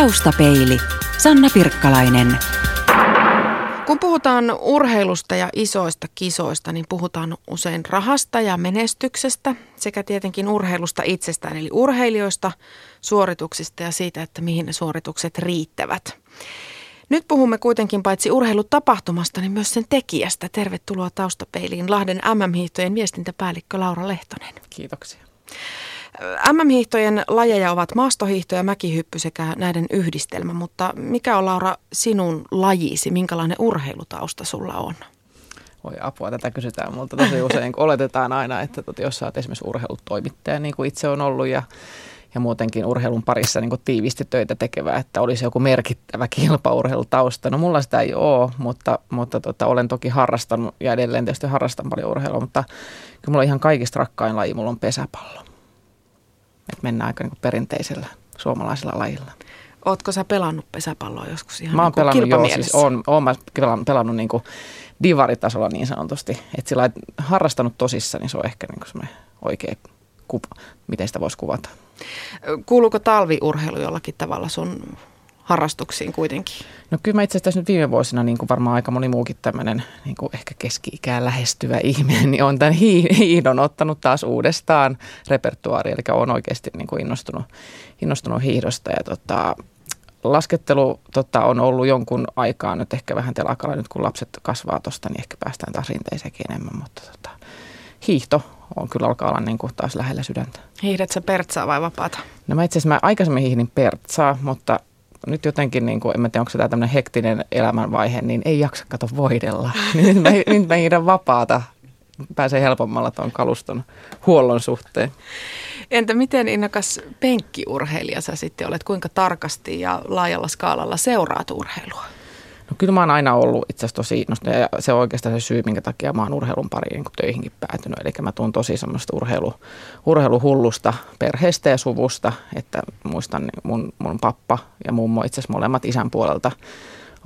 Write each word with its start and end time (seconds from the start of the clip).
Taustapeili. 0.00 0.78
Sanna 1.18 1.48
Pirkkalainen. 1.54 2.38
Kun 3.86 3.98
puhutaan 3.98 4.58
urheilusta 4.60 5.36
ja 5.36 5.48
isoista 5.52 6.06
kisoista, 6.14 6.72
niin 6.72 6.84
puhutaan 6.88 7.36
usein 7.50 7.84
rahasta 7.88 8.40
ja 8.40 8.56
menestyksestä 8.56 9.54
sekä 9.76 10.02
tietenkin 10.02 10.48
urheilusta 10.48 11.02
itsestään, 11.04 11.56
eli 11.56 11.68
urheilijoista, 11.72 12.52
suorituksista 13.00 13.82
ja 13.82 13.90
siitä, 13.90 14.22
että 14.22 14.42
mihin 14.42 14.66
ne 14.66 14.72
suoritukset 14.72 15.38
riittävät. 15.38 16.18
Nyt 17.08 17.24
puhumme 17.28 17.58
kuitenkin 17.58 18.02
paitsi 18.02 18.30
urheilutapahtumasta, 18.30 19.40
niin 19.40 19.52
myös 19.52 19.70
sen 19.70 19.84
tekijästä. 19.88 20.48
Tervetuloa 20.52 21.10
taustapeiliin 21.14 21.90
Lahden 21.90 22.20
MM-hiihtojen 22.34 22.94
viestintäpäällikkö 22.94 23.80
Laura 23.80 24.08
Lehtonen. 24.08 24.54
Kiitoksia. 24.70 25.20
MM-hiihtojen 26.52 27.24
lajeja 27.28 27.72
ovat 27.72 27.94
maastohiihto 27.94 28.54
ja 28.54 28.62
mäkihyppy 28.62 29.18
sekä 29.18 29.54
näiden 29.56 29.86
yhdistelmä, 29.90 30.52
mutta 30.52 30.92
mikä 30.96 31.38
on 31.38 31.46
Laura 31.46 31.76
sinun 31.92 32.44
lajisi, 32.50 33.10
minkälainen 33.10 33.56
urheilutausta 33.60 34.44
sulla 34.44 34.74
on? 34.74 34.94
Voi 35.84 35.94
apua, 36.00 36.30
tätä 36.30 36.50
kysytään 36.50 36.94
multa 36.94 37.16
tosi 37.16 37.42
usein, 37.42 37.72
kun 37.72 37.84
oletetaan 37.84 38.32
aina, 38.32 38.60
että 38.60 38.82
tot, 38.82 38.98
jos 38.98 39.18
sä 39.18 39.26
oot 39.26 39.36
esimerkiksi 39.36 39.64
urheilutoimittaja, 39.68 40.58
niin 40.58 40.76
kuin 40.76 40.88
itse 40.88 41.08
on 41.08 41.20
ollut, 41.20 41.46
ja, 41.46 41.62
ja 42.34 42.40
muutenkin 42.40 42.84
urheilun 42.86 43.22
parissa 43.22 43.60
niin 43.60 43.70
tiivisti 43.84 44.24
töitä 44.24 44.54
tekevä, 44.54 44.94
että 44.94 45.20
olisi 45.20 45.44
joku 45.44 45.60
merkittävä 45.60 46.28
kilpaurheilutausta. 46.28 47.50
No 47.50 47.58
mulla 47.58 47.82
sitä 47.82 48.00
ei 48.00 48.14
ole, 48.14 48.50
mutta, 48.58 48.98
mutta 49.10 49.40
tota, 49.40 49.66
olen 49.66 49.88
toki 49.88 50.08
harrastanut 50.08 50.74
ja 50.80 50.92
edelleen 50.92 51.24
tietysti 51.24 51.46
harrastan 51.46 51.90
paljon 51.90 52.10
urheilua, 52.10 52.40
mutta 52.40 52.64
kyllä 53.22 53.32
mulla 53.32 53.38
on 53.38 53.44
ihan 53.44 53.60
kaikista 53.60 53.98
rakkain 53.98 54.36
laji, 54.36 54.54
mulla 54.54 54.70
on 54.70 54.78
pesäpallo. 54.78 55.55
Et 56.72 56.82
mennään 56.82 57.06
aika 57.06 57.24
niin 57.24 57.38
perinteisellä 57.40 58.06
suomalaisella 58.38 58.98
lajilla. 58.98 59.32
Ootko 59.84 60.12
sä 60.12 60.24
pelannut 60.24 60.72
pesäpalloa 60.72 61.26
joskus 61.26 61.60
ihan 61.60 61.76
Mä 61.76 61.82
oon 61.82 61.92
niin 61.96 62.28
pelannut, 62.28 62.50
joo, 62.50 62.54
siis 62.54 62.74
oon, 62.74 63.02
oon 63.06 63.22
mä 63.22 63.34
pelannut, 63.54 63.86
pelannut 63.86 64.16
niin 64.16 64.28
kuin 64.28 64.42
divaritasolla 65.02 65.68
niin 65.68 65.86
sanotusti. 65.86 66.32
Että 66.58 66.68
sillä 66.68 66.90
harrastanut 67.18 67.78
tosissaan, 67.78 68.22
niin 68.22 68.30
se 68.30 68.36
on 68.36 68.46
ehkä 68.46 68.66
niin 68.66 68.86
semmoinen 68.86 69.16
oikea 69.42 69.74
kuva, 70.28 70.62
miten 70.86 71.06
sitä 71.06 71.20
voisi 71.20 71.36
kuvata. 71.36 71.68
Kuuluuko 72.66 72.98
talviurheilu 72.98 73.80
jollakin 73.80 74.14
tavalla 74.18 74.48
sun 74.48 74.96
harrastuksiin 75.46 76.12
kuitenkin? 76.12 76.56
No 76.90 76.98
kyllä 77.02 77.14
mä 77.14 77.22
itse 77.22 77.38
asiassa 77.38 77.60
nyt 77.60 77.68
viime 77.68 77.90
vuosina, 77.90 78.22
niin 78.22 78.38
kuin 78.38 78.48
varmaan 78.48 78.74
aika 78.74 78.90
moni 78.90 79.08
muukin 79.08 79.36
tämmöinen 79.42 79.82
niin 80.04 80.16
kuin 80.16 80.30
ehkä 80.34 80.54
keski-ikään 80.58 81.24
lähestyvä 81.24 81.78
ihminen, 81.84 82.30
niin 82.30 82.44
on 82.44 82.58
tämän 82.58 82.74
hiihdon 83.18 83.58
ottanut 83.58 84.00
taas 84.00 84.22
uudestaan 84.22 84.98
repertuaari, 85.28 85.90
eli 85.90 86.16
on 86.18 86.30
oikeasti 86.30 86.70
niin 86.76 86.86
kuin 86.86 87.00
innostunut, 87.00 87.44
innostunut 88.02 88.42
hiihdosta 88.42 88.90
ja 88.90 89.04
tota, 89.04 89.56
laskettelu 90.24 91.00
tota, 91.14 91.44
on 91.44 91.60
ollut 91.60 91.86
jonkun 91.86 92.26
aikaa 92.36 92.76
nyt 92.76 92.94
ehkä 92.94 93.14
vähän 93.14 93.34
telakalla, 93.34 93.76
nyt 93.76 93.88
kun 93.88 94.02
lapset 94.02 94.28
kasvaa 94.42 94.80
tuosta, 94.80 95.08
niin 95.08 95.20
ehkä 95.20 95.36
päästään 95.44 95.72
taas 95.72 95.88
rinteeseenkin 95.88 96.46
enemmän, 96.50 96.76
mutta 96.82 97.02
tota, 97.12 97.30
hiihto 98.08 98.42
on 98.76 98.88
kyllä 98.88 99.06
alkaa 99.06 99.28
olla 99.28 99.40
niin 99.40 99.58
kuin 99.58 99.72
taas 99.76 99.94
lähellä 99.94 100.22
sydäntä. 100.22 100.60
Hiihdät 100.82 101.10
sä 101.10 101.20
pertsaa 101.20 101.66
vai 101.66 101.80
vapaata? 101.80 102.18
No 102.46 102.56
mä 102.56 102.64
itse 102.64 102.78
asiassa 102.78 102.88
mä 102.88 102.98
aikaisemmin 103.02 103.42
hiihdin 103.42 103.70
pertsaa, 103.74 104.38
mutta 104.42 104.80
nyt 105.26 105.44
jotenkin, 105.44 105.86
niin 105.86 106.00
kuin, 106.00 106.14
en 106.14 106.20
mä 106.20 106.28
tiedä 106.28 106.42
onko 106.42 106.50
tämä 106.52 106.68
tämmöinen 106.68 106.92
hektinen 106.94 107.44
elämänvaihe, 107.52 108.22
niin 108.22 108.42
ei 108.44 108.58
jaksa 108.58 108.84
kato 108.88 109.08
voidella. 109.16 109.70
nyt, 109.94 110.22
mä, 110.22 110.30
nyt 110.46 110.68
mä 110.68 110.74
hiidän 110.74 111.06
vapaata. 111.06 111.62
Pääsee 112.34 112.60
helpommalla 112.60 113.10
tuon 113.10 113.32
kaluston 113.32 113.84
huollon 114.26 114.60
suhteen. 114.60 115.12
Entä 115.90 116.14
miten 116.14 116.48
innokas 116.48 117.00
penkkiurheilija 117.20 118.20
sä 118.20 118.36
sitten 118.36 118.68
olet? 118.68 118.84
Kuinka 118.84 119.08
tarkasti 119.08 119.80
ja 119.80 120.02
laajalla 120.08 120.48
skaalalla 120.48 120.96
seuraat 120.96 121.50
urheilua? 121.50 122.04
No 122.70 122.76
kyllä 122.78 122.92
mä 122.92 123.00
oon 123.00 123.10
aina 123.10 123.34
ollut 123.34 123.64
itse 123.70 123.80
asiassa 123.80 123.96
tosi 123.96 124.20
innostunut 124.20 124.58
ja 124.58 124.68
se 124.78 124.92
on 124.92 125.00
oikeastaan 125.00 125.40
se 125.40 125.46
syy, 125.46 125.62
minkä 125.64 125.80
takia 125.80 126.12
mä 126.12 126.22
oon 126.22 126.34
urheilun 126.34 126.70
pariin 126.70 127.02
niin 127.02 127.12
töihinkin 127.16 127.52
päätynyt. 127.60 127.98
Eli 128.00 128.12
mä 128.22 128.32
tuun 128.32 128.52
tosi 128.52 128.76
semmoista 128.76 129.16
urheilu, 129.16 129.54
urheiluhullusta 130.06 130.94
perheestä 131.18 131.70
ja 131.70 131.78
suvusta, 131.78 132.32
että 132.56 132.82
muistan 133.04 133.42
niin 133.42 133.60
mun, 133.62 133.92
mun 133.98 134.18
pappa 134.20 134.58
ja 134.86 134.92
mummo 134.92 135.22
itse 135.22 135.40
asiassa 135.40 135.52
molemmat 135.52 135.84
isän 135.84 136.10
puolelta 136.10 136.50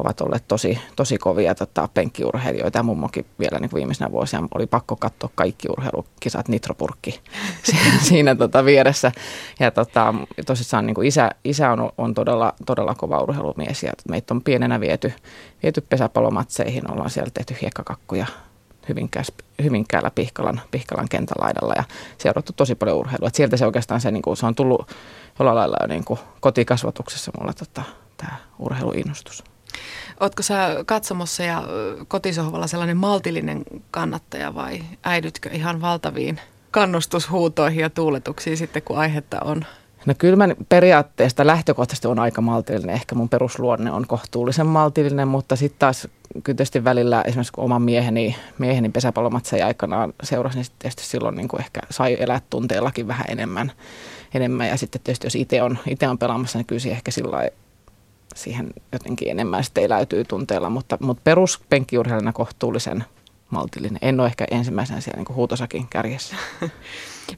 ovat 0.01 0.21
olleet 0.21 0.45
tosi, 0.49 0.79
tosi 0.97 1.19
kovia 1.19 1.55
tota, 1.55 1.89
penkkiurheilijoita 1.95 2.79
ja 2.79 2.83
mummokin 2.83 3.27
vielä 3.39 3.59
niin 3.59 3.71
viimeisenä 3.75 4.11
vuosina 4.11 4.49
oli 4.55 4.67
pakko 4.67 4.97
katsoa 4.97 5.31
kaikki 5.35 5.69
urheilukisat 5.69 6.49
nitropurkki 6.49 7.21
siinä, 7.71 7.99
siinä 8.03 8.35
tota, 8.35 8.65
vieressä. 8.65 9.13
Ja 9.61 9.71
tota, 9.71 10.15
tosissaan 10.47 10.87
niin 10.87 11.05
isä, 11.05 11.31
isä 11.45 11.73
on, 11.73 11.93
on 11.99 12.15
todella, 12.15 12.55
todella 12.67 12.95
kova 12.95 13.19
urheilumies 13.19 13.83
ja 13.83 13.93
meitä 14.09 14.35
on 14.35 14.43
pienenä 14.43 14.81
viety, 14.81 15.13
viety 15.63 15.81
pesäpallomatseihin, 15.81 16.91
ollaan 16.91 17.11
siellä 17.11 17.31
tehty 17.35 17.57
hiekkakakkuja 17.63 18.27
Hyvinkäällä 19.63 20.11
Pihkalan, 20.15 20.61
Pihkalan 20.71 21.09
kentälaidalla 21.09 21.75
ja 21.77 21.85
seurattu 22.19 22.53
tosi 22.57 22.75
paljon 22.75 22.97
urheilua. 22.97 23.29
Et 23.29 23.35
sieltä 23.35 23.57
se 23.57 23.67
oikeastaan 23.67 24.01
se, 24.01 24.11
niin 24.11 24.23
kuin, 24.23 24.37
se 24.37 24.47
on 24.47 24.55
tullut 24.55 24.93
jollain 25.39 25.57
lailla 25.57 25.77
jo 25.81 25.87
niin 25.87 26.05
kuin 26.05 26.21
kotikasvatuksessa 26.41 27.33
mulla 27.39 27.53
tota, 27.53 27.83
tämä 28.17 28.37
urheiluinnostus. 28.59 29.45
Ootko 30.21 30.43
sä 30.43 30.69
katsomossa 30.87 31.43
ja 31.43 31.63
kotisohvalla 32.09 32.67
sellainen 32.67 32.97
maltillinen 32.97 33.63
kannattaja 33.91 34.55
vai 34.55 34.83
äidytkö 35.03 35.51
ihan 35.53 35.81
valtaviin 35.81 36.41
kannustushuutoihin 36.71 37.81
ja 37.81 37.91
tuuletuksiin 37.91 38.57
sitten, 38.57 38.83
kun 38.83 38.99
aihetta 38.99 39.41
on? 39.45 39.65
No 40.07 40.15
kyllä 40.19 40.37
mä 40.37 40.55
periaatteesta 40.69 41.47
lähtökohtaisesti 41.47 42.09
on 42.09 42.19
aika 42.19 42.41
maltillinen. 42.41 42.95
Ehkä 42.95 43.15
mun 43.15 43.29
perusluonne 43.29 43.93
on 43.93 44.07
kohtuullisen 44.07 44.67
maltillinen, 44.67 45.29
mutta 45.29 45.57
sitten 45.57 45.79
taas 45.79 46.09
kyllä 46.45 46.85
välillä 46.85 47.23
esimerkiksi 47.23 47.53
kun 47.53 47.65
oman 47.65 47.83
mieheni, 47.83 48.37
mieheni 48.59 48.89
pesäpallomatseja 48.89 49.67
aikanaan 49.67 50.13
seurasi, 50.23 50.59
niin 50.59 50.67
tietysti 50.79 51.05
silloin 51.05 51.37
niin 51.37 51.49
kuin 51.49 51.61
ehkä 51.61 51.81
sai 51.91 52.17
elää 52.21 52.41
tunteellakin 52.51 53.09
vähän 53.09 53.27
enemmän. 53.29 53.73
enemmän. 54.35 54.69
Ja 54.69 54.77
sitten 54.77 55.01
tietysti 55.05 55.27
jos 55.27 55.35
itse 55.35 55.63
on, 55.63 55.79
ite 55.87 56.09
on 56.09 56.19
pelaamassa, 56.19 56.59
niin 56.59 56.67
kyllä 56.67 56.93
ehkä 56.93 57.11
sillä 57.11 57.49
siihen 58.35 58.71
jotenkin 58.93 59.31
enemmän 59.31 59.65
sitten 59.65 59.85
eläytyy 59.85 60.25
tunteella, 60.25 60.71
mutta, 60.71 60.99
mutta 61.01 61.21
peruspenkkiurheilijana 61.25 62.33
kohtuullisen 62.33 63.05
maltillinen. 63.51 63.99
En 64.03 64.21
ole 64.21 64.29
ehkä 64.29 64.45
ensimmäisenä 64.51 65.01
siellä 65.01 65.23
niin 65.23 65.37
huutosakin 65.37 65.87
kärjessä. 65.91 66.37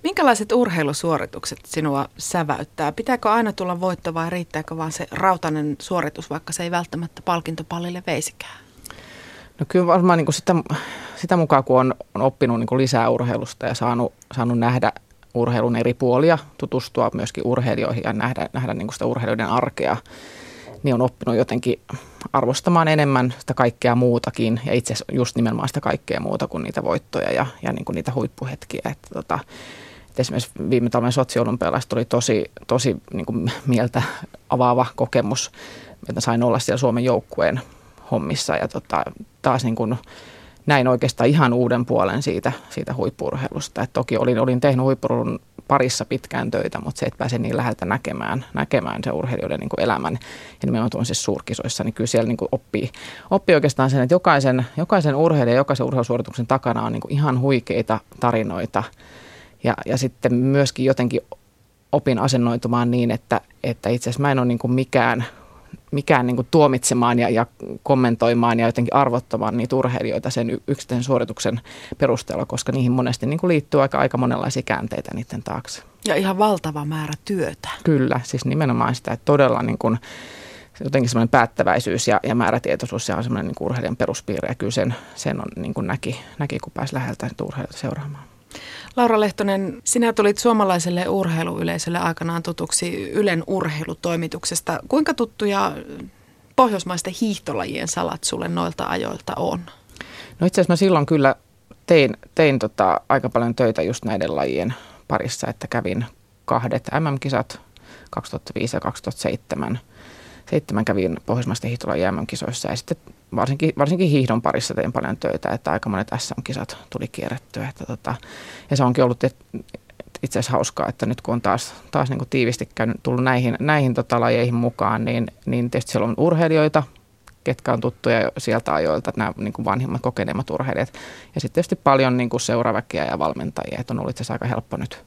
Minkälaiset 0.04 0.52
urheilusuoritukset 0.52 1.58
sinua 1.64 2.08
säväyttää? 2.18 2.92
Pitääkö 2.92 3.30
aina 3.30 3.52
tulla 3.52 3.80
voitto 3.80 4.14
vai 4.14 4.30
riittääkö 4.30 4.76
vaan 4.76 4.92
se 4.92 5.06
rautainen 5.10 5.76
suoritus, 5.78 6.30
vaikka 6.30 6.52
se 6.52 6.62
ei 6.62 6.70
välttämättä 6.70 7.22
palkintopallille 7.22 8.02
veisikään? 8.06 8.58
No 9.60 9.66
kyllä 9.68 9.86
varmaan 9.86 10.16
niin 10.16 10.26
kuin 10.26 10.34
sitä, 10.34 10.54
sitä 11.16 11.36
mukaan, 11.36 11.64
kun 11.64 11.80
on, 11.80 11.94
on 12.14 12.22
oppinut 12.22 12.58
niin 12.58 12.66
kuin 12.66 12.78
lisää 12.78 13.08
urheilusta 13.08 13.66
ja 13.66 13.74
saanut, 13.74 14.12
saanut 14.34 14.58
nähdä 14.58 14.92
urheilun 15.34 15.76
eri 15.76 15.94
puolia, 15.94 16.38
tutustua 16.58 17.10
myöskin 17.14 17.42
urheilijoihin 17.46 18.02
ja 18.04 18.12
nähdä, 18.12 18.48
nähdä 18.52 18.74
niin 18.74 18.86
kuin 18.86 18.94
sitä 18.94 19.06
urheilijoiden 19.06 19.46
arkea, 19.46 19.96
niin 20.82 20.94
on 20.94 21.02
oppinut 21.02 21.36
jotenkin 21.36 21.80
arvostamaan 22.32 22.88
enemmän 22.88 23.34
sitä 23.38 23.54
kaikkea 23.54 23.94
muutakin 23.94 24.60
ja 24.66 24.74
itse 24.74 24.92
asiassa 24.92 25.12
just 25.12 25.36
nimenomaan 25.36 25.68
sitä 25.68 25.80
kaikkea 25.80 26.20
muuta 26.20 26.46
kuin 26.48 26.62
niitä 26.62 26.84
voittoja 26.84 27.32
ja, 27.32 27.46
ja 27.62 27.72
niin 27.72 27.84
kuin 27.84 27.94
niitä 27.94 28.12
huippuhetkiä. 28.14 28.82
Että 28.84 29.08
tota, 29.12 29.38
että 30.08 30.22
esimerkiksi 30.22 30.50
viime 30.70 30.90
talven 30.90 31.12
sotsiolympialaista 31.12 31.96
oli 31.96 32.04
tosi, 32.04 32.50
tosi 32.66 32.96
niin 33.12 33.26
kuin 33.26 33.52
mieltä 33.66 34.02
avaava 34.50 34.86
kokemus, 34.96 35.50
että 36.08 36.20
sain 36.20 36.42
olla 36.42 36.58
siellä 36.58 36.78
Suomen 36.78 37.04
joukkueen 37.04 37.60
hommissa 38.10 38.56
ja 38.56 38.68
tota, 38.68 39.02
taas 39.42 39.64
niin 39.64 39.74
kuin 39.74 39.96
näin 40.66 40.88
oikeastaan 40.88 41.30
ihan 41.30 41.52
uuden 41.52 41.86
puolen 41.86 42.22
siitä, 42.22 42.52
siitä 42.70 42.94
huippurheilusta. 42.94 43.82
Et 43.82 43.92
toki 43.92 44.16
olin, 44.16 44.38
olin 44.38 44.60
tehnyt 44.60 44.84
huippurheilun 44.84 45.40
parissa 45.68 46.04
pitkään 46.04 46.50
töitä, 46.50 46.78
mutta 46.84 46.98
se, 46.98 47.06
että 47.06 47.18
pääsee 47.18 47.38
niin 47.38 47.56
läheltä 47.56 47.84
näkemään, 47.84 48.44
näkemään 48.54 49.00
se 49.04 49.10
urheilijoiden 49.10 49.60
niin 49.60 49.70
elämän 49.78 50.18
ja 50.62 50.66
nimenomaan 50.66 51.06
siis 51.06 51.24
suurkisoissa, 51.24 51.84
niin 51.84 51.94
kyllä 51.94 52.08
siellä 52.08 52.28
niin 52.28 52.36
oppii, 52.52 52.90
oppii 53.30 53.54
oikeastaan 53.54 53.90
sen, 53.90 54.02
että 54.02 54.14
jokaisen, 54.14 54.66
jokaisen 54.76 55.14
urheilijan, 55.14 55.56
jokaisen 55.56 55.86
urheilusuorituksen 55.86 56.46
takana 56.46 56.82
on 56.82 56.92
niin 56.92 57.02
ihan 57.08 57.40
huikeita 57.40 57.98
tarinoita 58.20 58.82
ja, 59.64 59.74
ja 59.86 59.96
sitten 59.96 60.34
myöskin 60.34 60.84
jotenkin 60.84 61.20
opin 61.92 62.18
asennoitumaan 62.18 62.90
niin, 62.90 63.10
että, 63.10 63.40
että 63.64 63.88
itse 63.88 64.10
asiassa 64.10 64.22
mä 64.22 64.32
en 64.32 64.38
ole 64.38 64.46
niin 64.46 64.58
mikään 64.66 65.24
mikään 65.92 66.26
niin 66.26 66.36
kuin 66.36 66.48
tuomitsemaan 66.50 67.18
ja, 67.18 67.28
ja 67.28 67.46
kommentoimaan 67.82 68.60
ja 68.60 68.66
jotenkin 68.66 68.94
arvottamaan 68.94 69.56
niitä 69.56 69.76
urheilijoita 69.76 70.30
sen 70.30 70.60
yksittäisen 70.68 71.04
suorituksen 71.04 71.60
perusteella, 71.98 72.46
koska 72.46 72.72
niihin 72.72 72.92
monesti 72.92 73.26
niin 73.26 73.40
kuin 73.40 73.48
liittyy 73.48 73.82
aika, 73.82 73.98
aika 73.98 74.18
monenlaisia 74.18 74.62
käänteitä 74.62 75.10
niiden 75.14 75.42
taakse. 75.42 75.82
Ja 76.06 76.14
ihan 76.14 76.38
valtava 76.38 76.84
määrä 76.84 77.12
työtä. 77.24 77.68
Kyllä, 77.84 78.20
siis 78.24 78.44
nimenomaan 78.44 78.94
sitä, 78.94 79.12
että 79.12 79.24
todella 79.24 79.62
niin 79.62 79.78
kuin, 79.78 79.98
jotenkin 80.84 81.08
semmoinen 81.08 81.28
päättäväisyys 81.28 82.08
ja, 82.08 82.20
ja 82.22 82.34
määrätietoisuus 82.34 83.08
ja 83.08 83.16
on 83.16 83.22
semmoinen 83.22 83.46
niin 83.46 83.66
urheilijan 83.66 83.96
peruspiirre 83.96 84.48
ja 84.48 84.54
kyllä 84.54 84.72
sen, 84.72 84.94
sen 85.14 85.40
on, 85.40 85.46
niin 85.56 85.74
kuin 85.74 85.86
näki, 85.86 86.20
näki, 86.38 86.58
kun 86.58 86.72
pääsi 86.72 86.94
läheltä 86.94 87.28
urheilijoita 87.42 87.78
seuraamaan. 87.78 88.31
Laura 88.96 89.20
Lehtonen, 89.20 89.80
sinä 89.84 90.12
tulit 90.12 90.38
suomalaiselle 90.38 91.08
urheiluyleisölle 91.08 91.98
aikanaan 91.98 92.42
tutuksi 92.42 93.10
Ylen 93.10 93.44
urheilutoimituksesta. 93.46 94.80
Kuinka 94.88 95.14
tuttuja 95.14 95.72
pohjoismaisten 96.56 97.14
hiihtolajien 97.20 97.88
salat 97.88 98.24
sulle 98.24 98.48
noilta 98.48 98.86
ajoilta 98.86 99.32
on? 99.36 99.60
No 100.40 100.46
itse 100.46 100.60
asiassa 100.60 100.72
mä 100.72 100.76
silloin 100.76 101.06
kyllä 101.06 101.34
tein, 101.86 102.16
tein 102.34 102.58
tota 102.58 103.00
aika 103.08 103.28
paljon 103.28 103.54
töitä 103.54 103.82
just 103.82 104.04
näiden 104.04 104.36
lajien 104.36 104.74
parissa, 105.08 105.46
että 105.46 105.66
kävin 105.66 106.04
kahdet 106.44 106.88
MM-kisat 107.00 107.60
2005 108.10 108.76
ja 108.76 108.80
2007. 108.80 109.80
Seitsemän 110.52 110.84
kävin 110.84 111.16
Pohjoismaisten 111.26 111.68
hiihtolajien 111.68 112.14
MM-kisoissa 112.14 112.70
ja 112.70 112.76
sitten 112.76 112.96
varsinkin, 113.36 113.72
varsinkin 113.78 114.08
hiihdon 114.08 114.42
parissa 114.42 114.74
tein 114.74 114.92
paljon 114.92 115.16
töitä, 115.16 115.48
että 115.48 115.72
aika 115.72 115.90
monet 115.90 116.10
SM-kisat 116.18 116.76
tuli 116.90 117.08
kierrettyä. 117.08 117.68
Että 117.68 117.84
tota, 117.86 118.14
ja 118.70 118.76
se 118.76 118.84
onkin 118.84 119.04
ollut 119.04 119.24
itse 120.22 120.38
asiassa 120.38 120.52
hauskaa, 120.52 120.88
että 120.88 121.06
nyt 121.06 121.20
kun 121.20 121.32
on 121.32 121.40
taas, 121.40 121.74
taas 121.90 122.10
niin 122.10 122.18
kuin 122.18 122.28
tiivisti 122.28 122.68
käynyt, 122.74 122.96
tullut 123.02 123.24
näihin, 123.24 123.56
näihin 123.60 123.94
tota 123.94 124.20
lajeihin 124.20 124.54
mukaan, 124.54 125.04
niin, 125.04 125.26
niin 125.46 125.70
tietysti 125.70 125.92
siellä 125.92 126.08
on 126.08 126.14
urheilijoita, 126.16 126.82
ketkä 127.44 127.72
on 127.72 127.80
tuttuja 127.80 128.30
sieltä 128.38 128.74
ajoilta, 128.74 129.12
nämä 129.16 129.32
niin 129.36 129.52
kuin 129.52 129.64
vanhimmat 129.64 130.02
kokeneemmat 130.02 130.50
urheilijat. 130.50 130.92
Ja 131.34 131.40
sitten 131.40 131.54
tietysti 131.54 131.76
paljon 131.76 132.16
niin 132.16 132.28
kuin 132.28 132.40
seuraväkeä 132.40 133.04
ja 133.04 133.18
valmentajia, 133.18 133.78
että 133.80 133.94
on 133.94 133.98
ollut 133.98 134.10
itse 134.10 134.22
asiassa 134.22 134.34
aika 134.34 134.46
helppo 134.46 134.76
nyt 134.76 135.04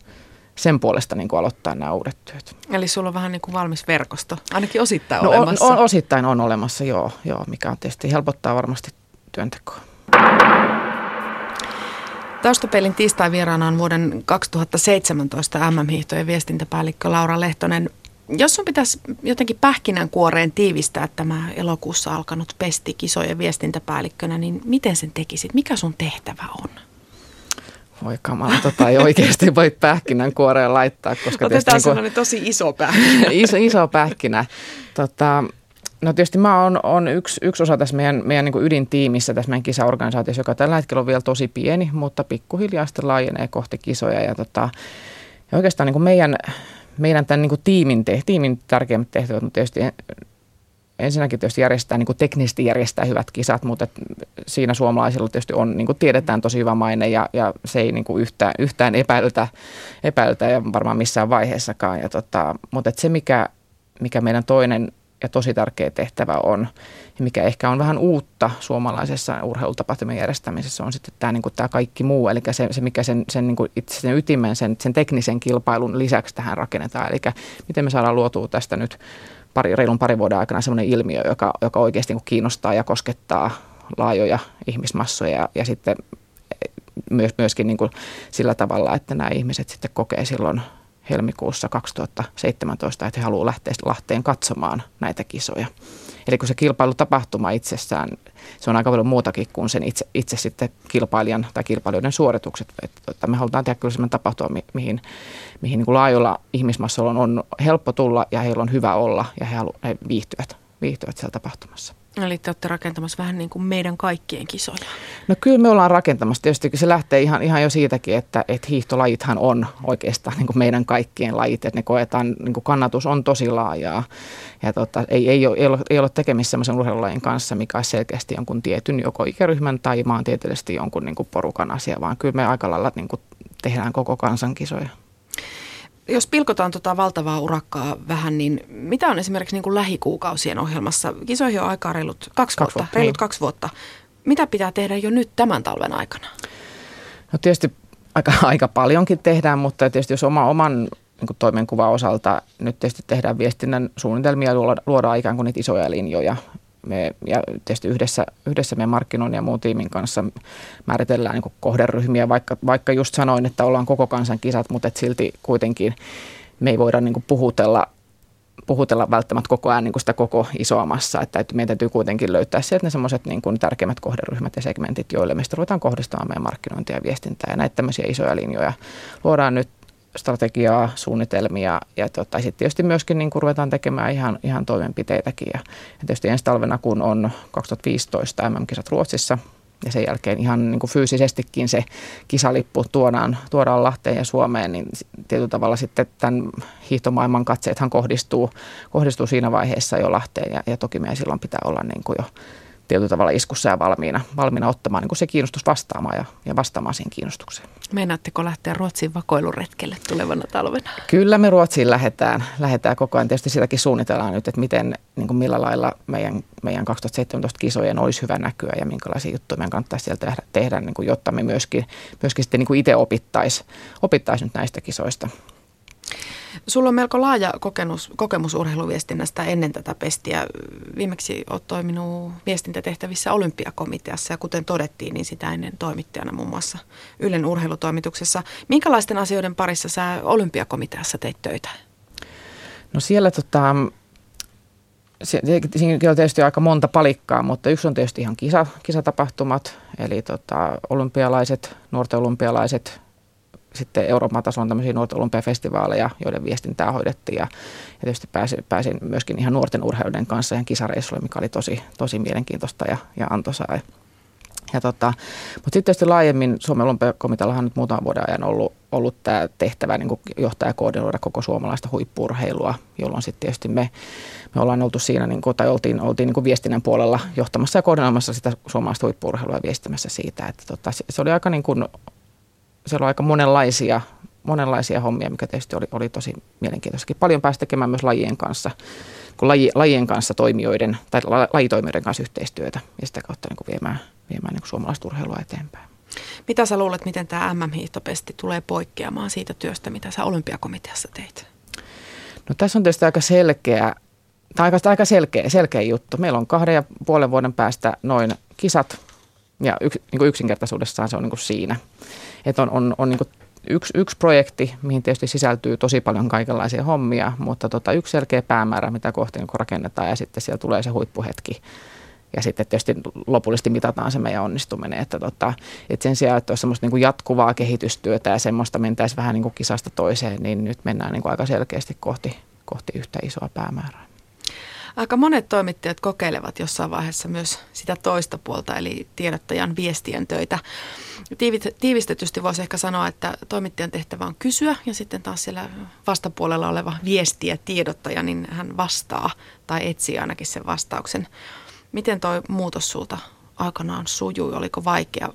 sen 0.55 0.79
puolesta 0.79 1.15
niin 1.15 1.27
kuin 1.27 1.39
aloittaa 1.39 1.75
nämä 1.75 1.93
uudet 1.93 2.17
työt. 2.25 2.55
Eli 2.69 2.87
sulla 2.87 3.07
on 3.07 3.13
vähän 3.13 3.31
niin 3.31 3.41
kuin 3.41 3.53
valmis 3.53 3.87
verkosto, 3.87 4.37
ainakin 4.53 4.81
osittain 4.81 5.23
no, 5.23 5.29
olemassa. 5.29 5.65
On, 5.65 5.71
on, 5.71 5.77
osittain 5.77 6.25
on 6.25 6.41
olemassa, 6.41 6.83
joo, 6.83 7.11
joo, 7.25 7.43
mikä 7.47 7.71
on 7.71 7.77
tietysti 7.77 8.11
helpottaa 8.11 8.55
varmasti 8.55 8.91
työntekoa. 9.31 9.79
Taustapelin 12.41 12.95
tiistai 12.95 13.31
vieraana 13.31 13.67
on 13.67 13.77
vuoden 13.77 14.23
2017 14.25 15.71
MM-hiihtojen 15.71 16.27
viestintäpäällikkö 16.27 17.11
Laura 17.11 17.39
Lehtonen. 17.39 17.89
Jos 18.29 18.55
sun 18.55 18.65
pitäisi 18.65 18.99
jotenkin 19.23 19.57
pähkinänkuoreen 19.61 20.51
tiivistää 20.51 21.09
tämä 21.15 21.51
elokuussa 21.55 22.15
alkanut 22.15 22.55
pesti 22.59 22.93
kisojen 22.93 23.37
viestintäpäällikkönä, 23.37 24.37
niin 24.37 24.61
miten 24.65 24.95
sen 24.95 25.11
tekisit? 25.13 25.53
Mikä 25.53 25.75
sun 25.75 25.95
tehtävä 25.97 26.45
on? 26.61 26.69
Voi 28.05 28.17
kamala, 28.21 28.53
tota 28.63 28.89
ei 28.89 28.97
oikeasti 28.97 29.55
voi 29.55 29.71
pähkinänkuoreen 29.71 30.73
laittaa. 30.73 31.15
Koska 31.23 31.45
Otetaan 31.45 31.81
niin 31.85 31.95
kuin, 31.95 32.11
tosi 32.11 32.41
iso 32.43 32.73
pähkinä. 32.73 33.27
iso, 33.43 33.57
iso 33.57 33.87
pähkinä. 33.87 34.45
Tota, 34.93 35.43
No 36.01 36.13
tietysti 36.13 36.37
mä 36.37 36.63
oon, 36.63 36.79
on 36.83 37.07
yksi, 37.07 37.39
yksi 37.43 37.63
osa 37.63 37.77
tässä 37.77 37.95
meidän, 37.95 38.21
meidän 38.25 38.45
niin 38.45 38.63
ydintiimissä, 38.63 39.33
tässä 39.33 39.49
meidän 39.49 39.63
kisaorganisaatiossa, 39.63 40.39
joka 40.39 40.55
tällä 40.55 40.75
hetkellä 40.75 40.99
on 40.99 41.07
vielä 41.07 41.21
tosi 41.21 41.47
pieni, 41.47 41.89
mutta 41.93 42.23
pikkuhiljaa 42.23 42.85
sitten 42.85 43.07
laajenee 43.07 43.47
kohti 43.47 43.77
kisoja. 43.77 44.21
Ja, 44.21 44.35
tota, 44.35 44.69
ja 45.51 45.55
oikeastaan 45.57 45.87
niin 45.87 46.01
meidän, 46.01 46.35
meidän 46.97 47.25
tämän 47.25 47.41
niin 47.41 47.61
tiimin, 47.63 48.05
te, 48.05 48.21
tiimin 48.25 48.59
tärkeimmät 48.67 49.11
tehtävät 49.11 49.43
on 49.43 49.51
tietysti 49.51 49.79
ensinnäkin 50.99 51.39
tietysti 51.39 51.61
järjestää, 51.61 51.97
niin 51.97 52.05
kuin 52.05 52.17
teknisesti 52.17 52.65
järjestää 52.65 53.05
hyvät 53.05 53.31
kisat, 53.31 53.63
mutta 53.63 53.87
siinä 54.47 54.73
suomalaisilla 54.73 55.27
tietysti 55.27 55.53
on, 55.53 55.77
niin 55.77 55.85
kuin 55.85 55.97
tiedetään, 55.97 56.41
tosi 56.41 56.59
hyvä 56.59 56.75
maine 56.75 57.07
ja, 57.07 57.29
ja 57.33 57.53
se 57.65 57.81
ei 57.81 57.91
niin 57.91 58.03
kuin 58.03 58.21
yhtään, 58.21 58.53
yhtään 58.59 58.95
epäilytä, 58.95 59.47
epäilytä 60.03 60.45
ja 60.45 60.63
varmaan 60.73 60.97
missään 60.97 61.29
vaiheessakaan. 61.29 61.99
Ja 61.99 62.09
tota, 62.09 62.55
mutta 62.71 62.91
se, 62.95 63.09
mikä, 63.09 63.49
mikä 64.01 64.21
meidän 64.21 64.43
toinen 64.43 64.91
ja 65.23 65.29
tosi 65.29 65.53
tärkeä 65.53 65.89
tehtävä 65.91 66.39
on, 66.43 66.67
ja 67.19 67.23
mikä 67.23 67.43
ehkä 67.43 67.69
on 67.69 67.79
vähän 67.79 67.97
uutta 67.97 68.51
suomalaisessa 68.59 69.43
urheilutapahtumien 69.43 70.19
järjestämisessä, 70.19 70.83
on 70.83 70.93
sitten 70.93 71.13
tämä, 71.19 71.31
niin 71.31 71.41
kuin 71.41 71.53
tämä 71.55 71.69
kaikki 71.69 72.03
muu, 72.03 72.29
eli 72.29 72.39
se, 72.51 72.67
se 72.71 72.81
mikä 72.81 73.03
sen, 73.03 73.25
sen 73.29 73.47
niin 73.47 73.55
kuin 73.55 73.71
itse 73.75 73.99
sen 73.99 74.17
ytimen, 74.17 74.55
sen, 74.55 74.77
sen 74.81 74.93
teknisen 74.93 75.39
kilpailun 75.39 75.99
lisäksi 75.99 76.35
tähän 76.35 76.57
rakennetaan, 76.57 77.09
eli 77.09 77.33
miten 77.67 77.85
me 77.85 77.89
saadaan 77.89 78.15
luotua 78.15 78.47
tästä 78.47 78.77
nyt 78.77 78.99
pari, 79.55 79.75
reilun 79.75 79.99
parin 79.99 80.19
vuoden 80.19 80.37
aikana 80.37 80.61
sellainen 80.61 80.93
ilmiö, 80.93 81.21
joka, 81.25 81.53
joka 81.61 81.79
oikeasti 81.79 82.13
niin 82.13 82.23
kiinnostaa 82.25 82.73
ja 82.73 82.83
koskettaa 82.83 83.51
laajoja 83.97 84.39
ihmismassoja 84.67 85.37
ja, 85.37 85.49
ja 85.55 85.65
sitten 85.65 85.95
myös, 87.11 87.31
myöskin 87.37 87.67
niin 87.67 87.77
kuin 87.77 87.91
sillä 88.31 88.55
tavalla, 88.55 88.95
että 88.95 89.15
nämä 89.15 89.29
ihmiset 89.29 89.69
sitten 89.69 89.91
kokee 89.93 90.25
silloin 90.25 90.61
helmikuussa 91.09 91.69
2017, 91.69 93.07
että 93.07 93.19
he 93.19 93.23
haluavat 93.23 93.45
lähteä 93.45 93.73
Lahteen 93.85 94.23
katsomaan 94.23 94.83
näitä 94.99 95.23
kisoja. 95.23 95.67
Eli 96.27 96.37
kun 96.37 96.47
se 96.47 96.55
kilpailutapahtuma 96.55 97.51
itsessään, 97.51 98.09
se 98.59 98.69
on 98.69 98.75
aika 98.75 98.89
paljon 98.89 99.07
muutakin 99.07 99.47
kuin 99.53 99.69
sen 99.69 99.83
itse, 99.83 100.07
itse 100.13 100.37
sitten 100.37 100.69
kilpailijan 100.87 101.47
tai 101.53 101.63
kilpailijoiden 101.63 102.11
suoritukset. 102.11 102.73
Että 103.07 103.27
me 103.27 103.37
halutaan 103.37 103.63
tehdä 103.63 103.79
kyllä 103.79 103.91
sellainen 103.91 104.09
tapahtuma, 104.09 104.61
mihin, 104.73 105.01
mihin 105.61 105.77
niin 105.77 105.85
kuin 105.85 105.95
laajoilla 105.95 106.39
ihmismassoilla 106.53 107.11
on, 107.11 107.17
on 107.17 107.43
helppo 107.65 107.91
tulla 107.91 108.25
ja 108.31 108.41
heillä 108.41 108.61
on 108.61 108.71
hyvä 108.71 108.95
olla 108.95 109.25
ja 109.39 109.45
he, 109.45 109.55
halu, 109.55 109.73
he 109.83 109.97
viihtyvät, 110.07 110.57
viihtyvät 110.81 111.17
siellä 111.17 111.31
tapahtumassa. 111.31 111.93
Eli 112.17 112.37
te 112.37 112.49
olette 112.49 112.67
rakentamassa 112.67 113.17
vähän 113.17 113.37
niin 113.37 113.49
kuin 113.49 113.63
meidän 113.63 113.97
kaikkien 113.97 114.47
kisoja. 114.47 114.77
No 115.27 115.35
kyllä 115.41 115.57
me 115.57 115.69
ollaan 115.69 115.91
rakentamassa. 115.91 116.41
Tietysti 116.41 116.71
se 116.73 116.87
lähtee 116.87 117.21
ihan, 117.21 117.43
ihan 117.43 117.61
jo 117.63 117.69
siitäkin, 117.69 118.15
että, 118.15 118.45
että 118.47 118.67
hiihtolajithan 118.69 119.37
on 119.37 119.67
oikeastaan 119.83 120.37
niin 120.37 120.47
kuin 120.47 120.57
meidän 120.57 120.85
kaikkien 120.85 121.37
lajit. 121.37 121.65
Että 121.65 121.79
ne 121.79 121.83
koetaan, 121.83 122.35
niin 122.39 122.53
kuin 122.53 122.63
kannatus 122.63 123.05
on 123.05 123.23
tosi 123.23 123.49
laajaa. 123.49 124.03
Ja 124.63 124.73
tota, 124.73 125.03
ei, 125.07 125.29
ei, 125.29 125.47
ole, 125.47 125.57
ei, 125.57 125.67
ole, 125.67 125.79
ei 125.89 125.99
ole 125.99 126.09
tekemistä 126.09 126.51
sellaisen 126.51 126.75
urheilulajin 126.75 127.21
kanssa, 127.21 127.55
mikä 127.55 127.77
olisi 127.77 127.89
selkeästi 127.89 128.35
jonkun 128.35 128.61
tietyn 128.61 128.99
joko 128.99 129.23
ikäryhmän 129.23 129.79
tai 129.79 130.03
maantieteellisesti 130.03 130.75
jonkun 130.75 131.05
niin 131.05 131.15
kuin 131.15 131.27
porukan 131.31 131.71
asia, 131.71 131.97
vaan 132.01 132.17
kyllä 132.17 132.35
me 132.35 132.45
aika 132.45 132.71
lailla 132.71 132.91
niin 132.95 133.07
kuin 133.07 133.21
tehdään 133.61 133.93
koko 133.93 134.17
kansan 134.17 134.55
kisoja. 134.55 134.89
Jos 136.07 136.27
pilkotaan 136.27 136.71
tuota 136.71 136.97
valtavaa 136.97 137.39
urakkaa 137.39 137.97
vähän, 138.07 138.37
niin 138.37 138.63
mitä 138.67 139.07
on 139.07 139.19
esimerkiksi 139.19 139.55
niin 139.55 139.63
kuin 139.63 139.75
lähikuukausien 139.75 140.59
ohjelmassa? 140.59 141.13
Kisoihin 141.25 141.61
on 141.61 141.69
aikaa 141.69 141.93
reilut 141.93 142.17
kaksi, 142.17 142.33
kaksi 142.35 142.59
vuotta, 142.59 142.79
vuotta, 142.79 142.95
reilut 142.95 143.13
niin. 143.13 143.19
kaksi 143.19 143.39
vuotta. 143.39 143.69
Mitä 144.25 144.47
pitää 144.47 144.71
tehdä 144.71 144.97
jo 144.97 145.09
nyt 145.09 145.29
tämän 145.35 145.63
talven 145.63 145.93
aikana? 145.93 146.27
No 147.31 147.39
tietysti 147.41 147.73
aika, 148.15 148.33
aika 148.51 148.67
paljonkin 148.67 149.19
tehdään, 149.19 149.59
mutta 149.59 149.89
tietysti 149.89 150.13
jos 150.13 150.23
oma, 150.23 150.49
oman 150.49 150.81
niin 150.81 151.27
kuin 151.27 151.37
toimenkuvan 151.39 151.91
osalta 151.91 152.41
nyt 152.59 152.79
tietysti 152.79 153.03
tehdään 153.07 153.37
viestinnän 153.37 153.89
suunnitelmia 153.97 154.49
ja 154.49 154.55
luodaan 154.85 155.17
ikään 155.17 155.35
kuin 155.35 155.45
niitä 155.45 155.59
isoja 155.59 155.91
linjoja 155.91 156.35
me, 156.85 157.15
ja 157.27 157.43
tietysti 157.65 157.87
yhdessä, 157.87 158.25
yhdessä 158.45 158.75
meidän 158.75 158.89
markkinoinnin 158.89 159.37
ja 159.37 159.41
muun 159.41 159.59
tiimin 159.59 159.89
kanssa 159.89 160.23
määritellään 160.85 161.35
niin 161.35 161.53
kohderyhmiä, 161.59 162.29
vaikka, 162.29 162.57
vaikka 162.65 162.93
just 162.93 163.15
sanoin, 163.15 163.45
että 163.45 163.65
ollaan 163.65 163.85
koko 163.85 164.07
kansan 164.07 164.39
kisat, 164.39 164.69
mutta 164.69 164.87
et 164.87 164.97
silti 164.97 165.33
kuitenkin 165.43 165.95
me 166.59 166.69
ei 166.69 166.79
voida 166.79 167.01
niin 167.01 167.23
puhutella 167.27 167.87
puhutella 168.65 169.11
välttämättä 169.11 169.49
koko 169.49 169.69
ajan 169.69 169.83
niin 169.83 169.93
sitä 169.97 170.13
koko 170.13 170.47
isoa 170.59 170.85
massaa, 170.85 171.21
että, 171.21 171.45
meidän 171.53 171.67
täytyy 171.67 171.89
kuitenkin 171.89 172.33
löytää 172.33 172.61
sieltä 172.61 172.85
ne 172.85 172.89
semmoiset 172.89 173.25
niin 173.25 173.41
tärkeimmät 173.59 173.99
kohderyhmät 173.99 174.55
ja 174.55 174.61
segmentit, 174.61 175.11
joille 175.11 175.33
me 175.33 175.43
ruvetaan 175.53 175.79
kohdistamaan 175.79 176.27
meidän 176.27 176.43
markkinointia 176.43 176.95
ja 176.95 177.03
viestintää. 177.03 177.51
Ja 177.51 177.57
näitä 177.57 177.75
tämmöisiä 177.75 178.05
isoja 178.07 178.35
linjoja 178.35 178.73
luodaan 179.23 179.55
nyt 179.55 179.69
strategiaa, 180.15 180.89
suunnitelmia 180.95 181.81
ja 181.97 182.09
tota, 182.09 182.37
sitten 182.37 182.57
tietysti 182.57 182.83
myöskin 182.83 183.17
niin 183.17 183.29
ruvetaan 183.35 183.69
tekemään 183.69 184.11
ihan, 184.11 184.39
ihan 184.43 184.65
toimenpiteitäkin. 184.65 185.47
Ja, 185.53 185.59
ja 185.99 186.05
tietysti 186.07 186.27
ensi 186.27 186.43
talvena, 186.43 186.77
kun 186.77 187.01
on 187.01 187.31
2015 187.51 188.49
MM-kisat 188.49 188.89
Ruotsissa 188.89 189.37
ja 189.85 189.91
sen 189.91 190.03
jälkeen 190.07 190.39
ihan 190.39 190.71
niin 190.71 190.79
kuin 190.79 190.89
fyysisestikin 190.89 191.69
se 191.69 191.83
kisalippu 192.27 192.83
tuodaan, 192.91 193.37
tuodaan 193.51 193.83
Lahteen 193.83 194.15
ja 194.15 194.23
Suomeen, 194.23 194.71
niin 194.71 194.85
tietyllä 195.27 195.47
tavalla 195.47 195.75
sitten 195.75 196.07
tämän 196.17 196.43
hiihtomaailman 196.89 197.45
katseethan 197.45 197.89
kohdistuu, 197.89 198.49
kohdistuu 198.89 199.27
siinä 199.27 199.51
vaiheessa 199.51 199.97
jo 199.97 200.11
Lahteen 200.11 200.53
ja, 200.53 200.63
ja 200.67 200.77
toki 200.77 200.99
meidän 200.99 201.17
silloin 201.17 201.39
pitää 201.39 201.59
olla 201.65 201.83
niin 201.83 202.03
kuin 202.03 202.15
jo 202.19 202.25
tietyllä 202.87 203.09
tavalla 203.09 203.31
iskussa 203.31 203.69
ja 203.69 203.79
valmiina, 203.79 204.21
valmiina 204.35 204.67
ottamaan 204.67 205.01
niin 205.01 205.09
kuin 205.09 205.17
se 205.17 205.27
kiinnostus 205.27 205.65
vastaamaan 205.65 206.17
ja, 206.17 206.25
ja 206.45 206.55
vastaamaan 206.55 206.93
siihen 206.93 207.09
kiinnostukseen. 207.09 207.69
Meinaatteko 207.91 208.43
lähteä 208.43 208.73
Ruotsin 208.73 209.13
vakoiluretkelle 209.13 209.97
tulevana 210.07 210.43
talvena? 210.51 210.89
Kyllä 211.07 211.37
me 211.37 211.49
Ruotsiin 211.49 211.89
lähdetään, 211.89 212.43
lähdetään 212.59 212.95
koko 212.95 213.17
ajan. 213.17 213.27
Tietysti 213.27 213.49
sitäkin 213.49 213.79
suunnitellaan 213.79 214.33
nyt, 214.33 214.47
että 214.47 214.59
miten, 214.59 214.93
niin 215.15 215.27
kuin 215.27 215.37
millä 215.37 215.61
lailla 215.61 215.91
meidän, 216.07 216.43
meidän 216.63 216.85
2017 216.85 217.59
kisojen 217.59 217.99
olisi 217.99 218.21
hyvä 218.21 218.37
näkyä 218.37 218.73
ja 218.79 218.85
minkälaisia 218.85 219.31
juttuja 219.31 219.57
meidän 219.57 219.69
kannattaisi 219.69 220.05
sieltä 220.05 220.25
tehdä, 220.25 220.41
tehdä 220.53 220.81
niin 220.81 220.93
kuin, 220.93 221.07
jotta 221.07 221.31
me 221.31 221.43
myöskin, 221.43 221.85
myöskin 222.21 222.43
sitten 222.43 222.59
niin 222.59 222.67
kuin 222.67 222.79
itse 222.79 222.95
opittaisiin 222.95 223.67
opittais 224.01 224.43
nyt 224.43 224.53
näistä 224.53 224.81
kisoista. 224.81 225.29
Sulla 226.67 226.89
on 226.89 226.95
melko 226.95 227.21
laaja 227.21 227.53
kokemus, 227.59 228.11
kokemus 228.15 228.53
urheiluviestinnästä 228.53 229.43
ennen 229.43 229.71
tätä 229.71 229.95
pestiä. 229.95 230.47
Viimeksi 230.95 231.43
olet 231.49 231.67
toiminut 231.67 232.33
viestintätehtävissä 232.45 233.33
olympiakomiteassa 233.33 234.33
ja 234.33 234.37
kuten 234.37 234.65
todettiin, 234.65 235.13
niin 235.13 235.25
sitä 235.25 235.53
ennen 235.53 235.77
toimittajana 235.79 236.31
muun 236.31 236.49
muassa 236.49 236.77
Ylen 237.19 237.45
urheilutoimituksessa. 237.45 238.43
Minkälaisten 238.67 239.17
asioiden 239.17 239.55
parissa 239.55 239.89
sä 239.89 240.19
olympiakomiteassa 240.23 241.17
teit 241.17 241.37
töitä? 241.41 241.69
No 242.93 242.99
siellä 242.99 243.31
tota, 243.31 243.75
siinä 245.23 246.09
on 246.09 246.15
tietysti 246.15 246.41
aika 246.41 246.61
monta 246.61 246.87
palikkaa, 246.87 247.43
mutta 247.43 247.69
yksi 247.69 247.87
on 247.87 247.93
tietysti 247.93 248.21
ihan 248.21 248.35
kisa, 248.35 248.65
kisatapahtumat, 248.83 249.79
eli 249.97 250.21
tota, 250.21 250.77
olympialaiset, 250.89 251.77
nuorten 251.91 252.19
olympialaiset, 252.19 253.01
sitten 253.75 254.05
Euroopan 254.05 254.43
tasolla 254.43 254.67
tämmöisiä 254.67 254.93
nuorten 254.93 255.17
olympiafestivaaleja, 255.17 256.09
joiden 256.25 256.43
viestintää 256.43 256.91
hoidettiin. 256.91 257.35
Ja, 257.35 257.47
ja 257.91 257.99
tietysti 258.01 258.29
pääsin, 258.31 258.65
pääsin 258.69 258.97
myöskin 259.01 259.39
ihan 259.39 259.53
nuorten 259.53 259.83
urheilijoiden 259.83 260.25
kanssa 260.25 260.55
ihan 260.55 260.65
kisareissulle, 260.65 261.21
mikä 261.21 261.39
oli 261.39 261.49
tosi, 261.49 261.81
tosi 261.97 262.19
mielenkiintoista 262.19 262.85
ja, 262.85 262.97
ja 263.17 263.27
antoisaa. 263.29 263.79
Ja 264.73 264.81
tota, 264.81 265.07
mutta 265.55 265.65
sitten 265.65 265.83
tietysti 265.83 266.05
laajemmin 266.05 266.55
Suomen 266.59 266.85
olympiakomiteallahan 266.85 267.59
on 267.59 267.65
nyt 267.65 267.75
muutaman 267.75 268.03
vuoden 268.03 268.29
ajan 268.29 268.43
ollut, 268.43 268.73
ollut 268.91 269.15
tämä 269.23 269.47
tehtävä 269.57 269.97
niin 269.97 270.09
johtaa 270.37 270.69
ja 270.69 270.73
koordinoida 270.73 271.19
koko 271.19 271.41
suomalaista 271.41 271.89
huippurheilua, 271.91 272.73
jolloin 272.97 273.21
sitten 273.21 273.39
tietysti 273.39 273.67
me, 273.67 273.89
me 274.55 274.61
ollaan 274.61 274.81
oltu 274.81 274.99
siinä, 274.99 275.27
niin 275.27 275.41
kuin, 275.41 275.55
tai 275.55 275.69
oltiin, 275.69 276.01
oltiin 276.01 276.27
niin 276.27 276.43
viestinnän 276.43 276.81
puolella 276.81 277.19
johtamassa 277.35 277.79
ja 277.79 277.83
koordinoimassa 277.83 278.33
sitä 278.33 278.51
suomalaista 278.67 279.07
huippurheilua 279.07 279.55
ja 279.55 279.63
viestimässä 279.63 280.09
siitä. 280.09 280.45
Että 280.47 280.63
tota, 280.67 280.91
se 281.09 281.21
oli 281.21 281.31
aika 281.31 281.49
niin 281.49 281.63
kuin, 281.63 281.85
siellä 282.87 283.03
oli 283.03 283.09
aika 283.09 283.23
monenlaisia, 283.23 284.01
monenlaisia 284.43 284.99
hommia, 284.99 285.29
mikä 285.29 285.47
tietysti 285.47 285.75
oli, 285.75 285.85
oli 285.91 286.09
tosi 286.09 286.33
mielenkiintoista. 286.59 287.13
Paljon 287.19 287.41
pääsi 287.41 287.59
tekemään 287.59 287.89
myös 287.89 288.03
lajien 288.03 288.37
kanssa, 288.37 288.71
kun 289.37 289.47
laji, 289.47 289.69
lajien 289.75 290.07
kanssa 290.07 290.33
toimijoiden 290.33 290.97
tai 291.11 291.21
lajitoimijoiden 291.53 292.03
kanssa 292.03 292.23
yhteistyötä 292.23 292.79
ja 293.01 293.07
sitä 293.07 293.21
kautta 293.21 293.49
niin 293.49 293.57
kuin 293.57 293.67
viemään, 293.67 293.99
viemään 294.29 294.53
niin 294.53 294.61
kuin 294.61 294.69
suomalaista 294.69 295.07
urheilua 295.07 295.37
eteenpäin. 295.41 295.89
Mitä 296.47 296.65
sä 296.65 296.77
luulet, 296.77 297.05
miten 297.05 297.27
tämä 297.27 297.53
MM-hiihtopesti 297.53 298.33
tulee 298.37 298.61
poikkeamaan 298.61 299.29
siitä 299.29 299.53
työstä, 299.53 299.89
mitä 299.89 300.11
sä 300.11 300.23
olympiakomiteassa 300.23 301.09
teit? 301.13 301.47
No 302.49 302.55
tässä 302.57 302.79
on 302.79 302.83
tietysti 302.83 303.05
aika 303.05 303.21
selkeä, 303.21 303.95
tai 304.55 304.71
aika, 304.71 304.89
aika 304.89 305.05
selkeä, 305.05 305.49
selkeä 305.49 305.81
juttu. 305.81 306.17
Meillä 306.17 306.39
on 306.39 306.47
kahden 306.47 306.75
ja 306.75 306.83
puolen 307.05 307.31
vuoden 307.31 307.53
päästä 307.53 307.97
noin 308.03 308.31
kisat, 308.57 308.99
ja 309.63 309.77
yks, 309.81 309.97
niin 310.11 310.19
kuin 310.19 310.27
yksinkertaisuudessaan 310.27 311.09
se 311.09 311.17
on 311.17 311.23
niin 311.23 311.29
kuin 311.29 311.39
siinä. 311.39 311.75
Että 312.45 312.61
on, 312.61 312.69
on, 312.69 312.95
on 312.97 313.09
niin 313.09 313.17
kuin 313.17 313.29
yksi, 313.69 313.93
yksi 313.95 314.17
projekti, 314.17 314.75
mihin 314.81 315.03
tietysti 315.03 315.27
sisältyy 315.27 315.77
tosi 315.77 316.01
paljon 316.01 316.29
kaikenlaisia 316.29 316.83
hommia, 316.83 317.31
mutta 317.37 317.69
tota, 317.69 317.93
yksi 317.93 318.11
selkeä 318.11 318.41
päämäärä, 318.41 318.91
mitä 318.91 319.11
kohti 319.11 319.39
niin 319.39 319.47
rakennetaan 319.53 320.09
ja 320.09 320.15
sitten 320.15 320.41
siellä 320.41 320.57
tulee 320.57 320.83
se 320.83 320.89
huippuhetki. 320.89 321.61
Ja 322.35 322.41
sitten 322.41 322.65
tietysti 322.65 322.95
lopullisesti 323.27 323.69
mitataan 323.69 324.11
se 324.11 324.19
meidän 324.19 324.43
onnistuminen. 324.43 324.99
Että, 324.99 325.19
tota, 325.19 325.53
että 325.89 326.03
sen 326.03 326.15
sijaan, 326.15 326.37
että 326.37 326.51
olisi 326.51 326.61
semmoista 326.61 326.85
niin 326.85 326.91
kuin 326.91 327.01
jatkuvaa 327.01 327.53
kehitystyötä 327.53 328.29
ja 328.29 328.39
semmoista 328.39 328.79
mentäisiin 328.79 329.17
vähän 329.17 329.33
niin 329.33 329.43
kuin 329.43 329.53
kisasta 329.55 329.89
toiseen, 329.89 330.43
niin 330.43 330.63
nyt 330.63 330.79
mennään 330.83 331.11
niin 331.11 331.21
kuin 331.21 331.31
aika 331.31 331.45
selkeästi 331.45 331.97
kohti, 331.99 332.37
kohti 332.65 332.93
yhtä 332.95 333.19
isoa 333.23 333.49
päämäärää. 333.53 334.05
Aika 334.95 335.17
monet 335.17 335.49
toimittajat 335.49 335.99
kokeilevat 335.99 336.59
jossain 336.59 336.91
vaiheessa 336.91 337.27
myös 337.27 337.59
sitä 337.73 337.95
toista 338.03 338.37
puolta, 338.37 338.75
eli 338.75 339.07
tiedottajan 339.15 339.75
viestien 339.75 340.27
töitä. 340.27 340.59
Tiivistetysti 341.79 342.43
voisi 342.43 342.61
ehkä 342.61 342.77
sanoa, 342.77 343.07
että 343.07 343.37
toimittajan 343.49 343.91
tehtävä 343.91 344.25
on 344.25 344.35
kysyä 344.35 344.75
ja 344.85 344.93
sitten 344.93 345.21
taas 345.21 345.43
siellä 345.43 345.69
vastapuolella 346.07 346.69
oleva 346.69 346.93
viestiä 347.05 347.57
tiedottaja, 347.65 348.23
niin 348.23 348.47
hän 348.51 348.77
vastaa 348.77 349.29
tai 349.67 349.89
etsii 349.89 350.19
ainakin 350.19 350.47
sen 350.47 350.65
vastauksen. 350.65 351.27
Miten 351.91 352.19
tuo 352.19 352.41
muutos 352.49 352.91
sulta 352.91 353.17
aikanaan 353.55 354.07
sujui? 354.07 354.53
Oliko 354.53 354.83
vaikea 354.83 355.29